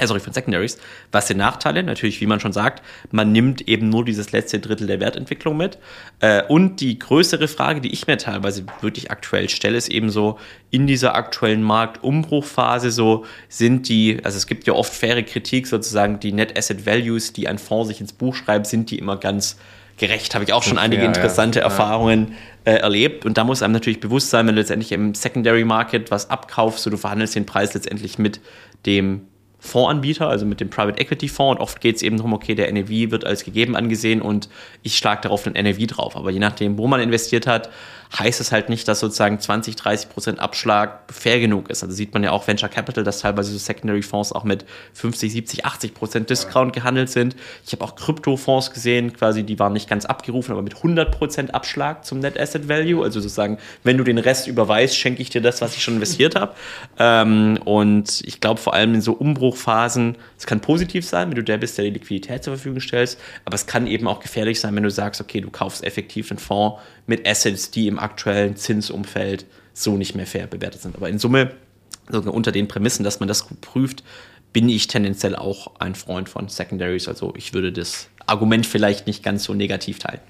[0.00, 0.78] äh, sorry, von Secondaries.
[1.12, 1.82] Was sind Nachteile?
[1.82, 5.78] Natürlich, wie man schon sagt, man nimmt eben nur dieses letzte Drittel der Wertentwicklung mit.
[6.20, 10.38] Äh, und die größere Frage, die ich mir teilweise wirklich aktuell stelle, ist eben so,
[10.70, 16.20] in dieser aktuellen Marktumbruchphase so sind die, also es gibt ja oft faire Kritik sozusagen,
[16.20, 19.56] die Net Asset Values, die ein Fonds sich ins Buch schreibt, sind die immer ganz
[20.00, 20.34] gerecht.
[20.34, 22.34] Habe ich auch schon okay, einige interessante ja, Erfahrungen
[22.64, 23.24] äh, erlebt.
[23.24, 26.82] Und da muss einem natürlich bewusst sein, wenn du letztendlich im Secondary Market was abkaufst,
[26.82, 28.40] so du verhandelst den Preis letztendlich mit
[28.86, 29.22] dem
[29.60, 31.58] Fondsanbieter, also mit dem Private Equity Fonds.
[31.58, 34.48] Und oft geht es eben darum, okay, der NAV wird als gegeben angesehen und
[34.82, 36.16] ich schlage darauf einen NAV drauf.
[36.16, 37.70] Aber je nachdem, wo man investiert hat,
[38.18, 41.82] heißt es halt nicht, dass sozusagen 20, 30 Prozent Abschlag fair genug ist.
[41.82, 45.30] Also sieht man ja auch Venture Capital, dass teilweise so Secondary Fonds auch mit 50,
[45.32, 47.36] 70, 80 Prozent Discount gehandelt sind.
[47.64, 51.54] Ich habe auch Kryptofonds gesehen, quasi, die waren nicht ganz abgerufen, aber mit 100 Prozent
[51.54, 53.04] Abschlag zum Net Asset Value.
[53.04, 56.34] Also sozusagen, wenn du den Rest überweist, schenke ich dir das, was ich schon investiert
[56.34, 56.54] habe.
[56.98, 61.44] Ähm, und ich glaube vor allem in so Umbruchphasen, es kann positiv sein, wenn du
[61.44, 64.74] der bist, der die Liquidität zur Verfügung stellst, aber es kann eben auch gefährlich sein,
[64.74, 66.80] wenn du sagst, okay, du kaufst effektiv einen Fonds
[67.10, 69.44] mit Assets, die im aktuellen Zinsumfeld
[69.74, 70.96] so nicht mehr fair bewertet sind.
[70.96, 71.50] Aber in Summe,
[72.08, 74.04] unter den Prämissen, dass man das gut prüft,
[74.52, 77.08] bin ich tendenziell auch ein Freund von Secondaries.
[77.08, 80.20] Also ich würde das Argument vielleicht nicht ganz so negativ teilen.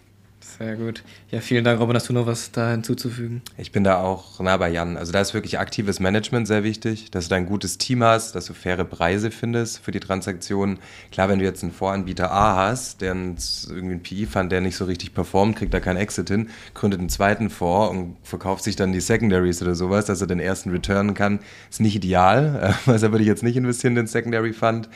[0.61, 1.02] Sehr gut.
[1.30, 1.96] Ja, vielen Dank, Robin.
[1.96, 3.40] Hast du noch was da hinzuzufügen?
[3.56, 4.98] Ich bin da auch nah bei Jan.
[4.98, 8.44] Also da ist wirklich aktives Management sehr wichtig, dass du ein gutes Team hast, dass
[8.44, 10.78] du faire Preise findest für die Transaktionen.
[11.12, 14.84] Klar, wenn du jetzt einen Voranbieter A hast, der irgendwie einen PI-Fund, der nicht so
[14.84, 18.92] richtig performt, kriegt da keinen Exit hin, gründet einen zweiten vor und verkauft sich dann
[18.92, 21.38] die Secondaries oder sowas, dass er den ersten returnen kann.
[21.70, 22.74] Ist nicht ideal.
[22.90, 24.90] Also da würde ich jetzt nicht investieren in den Secondary Fund.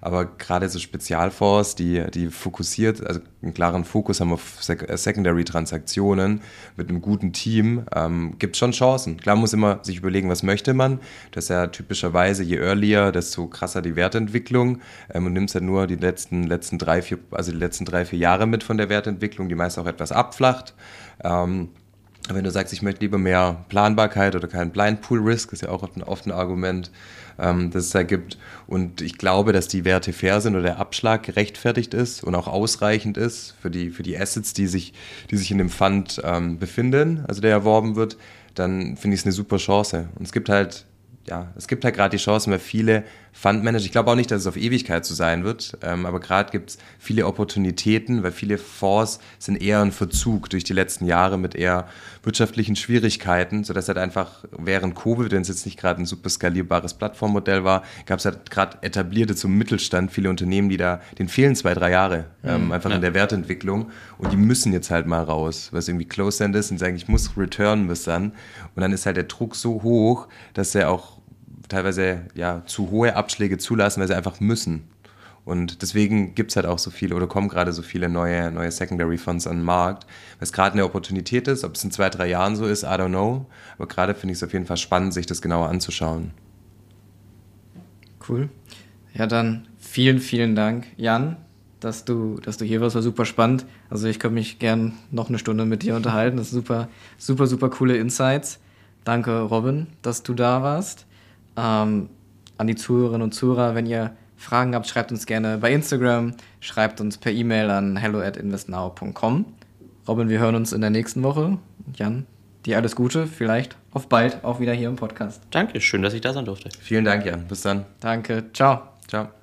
[0.00, 6.40] Aber gerade so Spezialfonds, die, die fokussiert, also einen klaren Fokus haben auf äh, Secondary-Transaktionen
[6.76, 9.16] mit einem guten Team, ähm, gibt schon Chancen.
[9.18, 11.00] Klar muss immer sich überlegen, was möchte man.
[11.32, 14.80] Das ist ja typischerweise, je earlier, desto krasser die Wertentwicklung.
[15.12, 18.18] Ähm, und nimmst ja nur die letzten, letzten drei, vier, also die letzten drei, vier
[18.18, 20.74] Jahre mit von der Wertentwicklung, die meist auch etwas abflacht.
[21.22, 21.70] Ähm,
[22.34, 25.68] wenn du sagst, ich möchte lieber mehr Planbarkeit oder keinen Blind Pool Risk, ist ja
[25.70, 26.90] auch oft ein Argument,
[27.38, 28.38] ähm, das es da gibt.
[28.66, 32.48] Und ich glaube, dass die Werte fair sind oder der Abschlag gerechtfertigt ist und auch
[32.48, 34.92] ausreichend ist für die, für die Assets, die sich,
[35.30, 38.16] die sich in dem Fund ähm, befinden, also der erworben wird,
[38.54, 40.08] dann finde ich es eine super Chance.
[40.16, 40.86] Und es gibt halt
[41.26, 44.42] ja, es gibt halt gerade die Chance, weil viele Fundmanager, ich glaube auch nicht, dass
[44.42, 48.58] es auf Ewigkeit so sein wird, ähm, aber gerade gibt es viele Opportunitäten, weil viele
[48.58, 51.88] Fonds sind eher in Verzug durch die letzten Jahre mit eher
[52.22, 56.94] wirtschaftlichen Schwierigkeiten, sodass halt einfach während Covid, wenn es jetzt nicht gerade ein super skalierbares
[56.94, 61.56] Plattformmodell war, gab es halt gerade etablierte zum Mittelstand viele Unternehmen, die da, denen fehlen
[61.56, 62.96] zwei, drei Jahre ähm, mhm, einfach ja.
[62.96, 66.78] in der Wertentwicklung und die müssen jetzt halt mal raus, was irgendwie Close-End ist und
[66.78, 68.32] sagen, ich muss return bis dann.
[68.74, 71.19] Und dann ist halt der Druck so hoch, dass er auch
[71.70, 74.88] teilweise ja zu hohe Abschläge zulassen, weil sie einfach müssen.
[75.44, 78.70] Und deswegen gibt es halt auch so viele oder kommen gerade so viele neue, neue
[78.70, 81.64] Secondary Funds an den Markt, weil es gerade eine Opportunität ist.
[81.64, 83.46] Ob es in zwei, drei Jahren so ist, I don't know.
[83.76, 86.32] Aber gerade finde ich es auf jeden Fall spannend, sich das genauer anzuschauen.
[88.28, 88.50] Cool.
[89.14, 91.36] Ja, dann vielen, vielen Dank, Jan,
[91.80, 92.94] dass du, dass du hier warst.
[92.94, 93.64] War super spannend.
[93.88, 96.36] Also ich könnte mich gern noch eine Stunde mit dir unterhalten.
[96.36, 98.60] Das sind super, super, super coole Insights.
[99.04, 101.06] Danke, Robin, dass du da warst.
[101.56, 102.08] Ähm,
[102.58, 107.00] an die Zuhörerinnen und Zuhörer, wenn ihr Fragen habt, schreibt uns gerne bei Instagram, schreibt
[107.00, 109.44] uns per E-Mail an hello at investnow.com.
[110.08, 111.58] Robin, wir hören uns in der nächsten Woche.
[111.94, 112.26] Jan,
[112.64, 115.42] dir alles Gute, vielleicht auf bald auch wieder hier im Podcast.
[115.50, 116.70] Danke, schön, dass ich da sein durfte.
[116.80, 117.46] Vielen Dank, Jan.
[117.48, 117.84] Bis dann.
[118.00, 118.82] Danke, ciao.
[119.08, 119.39] Ciao.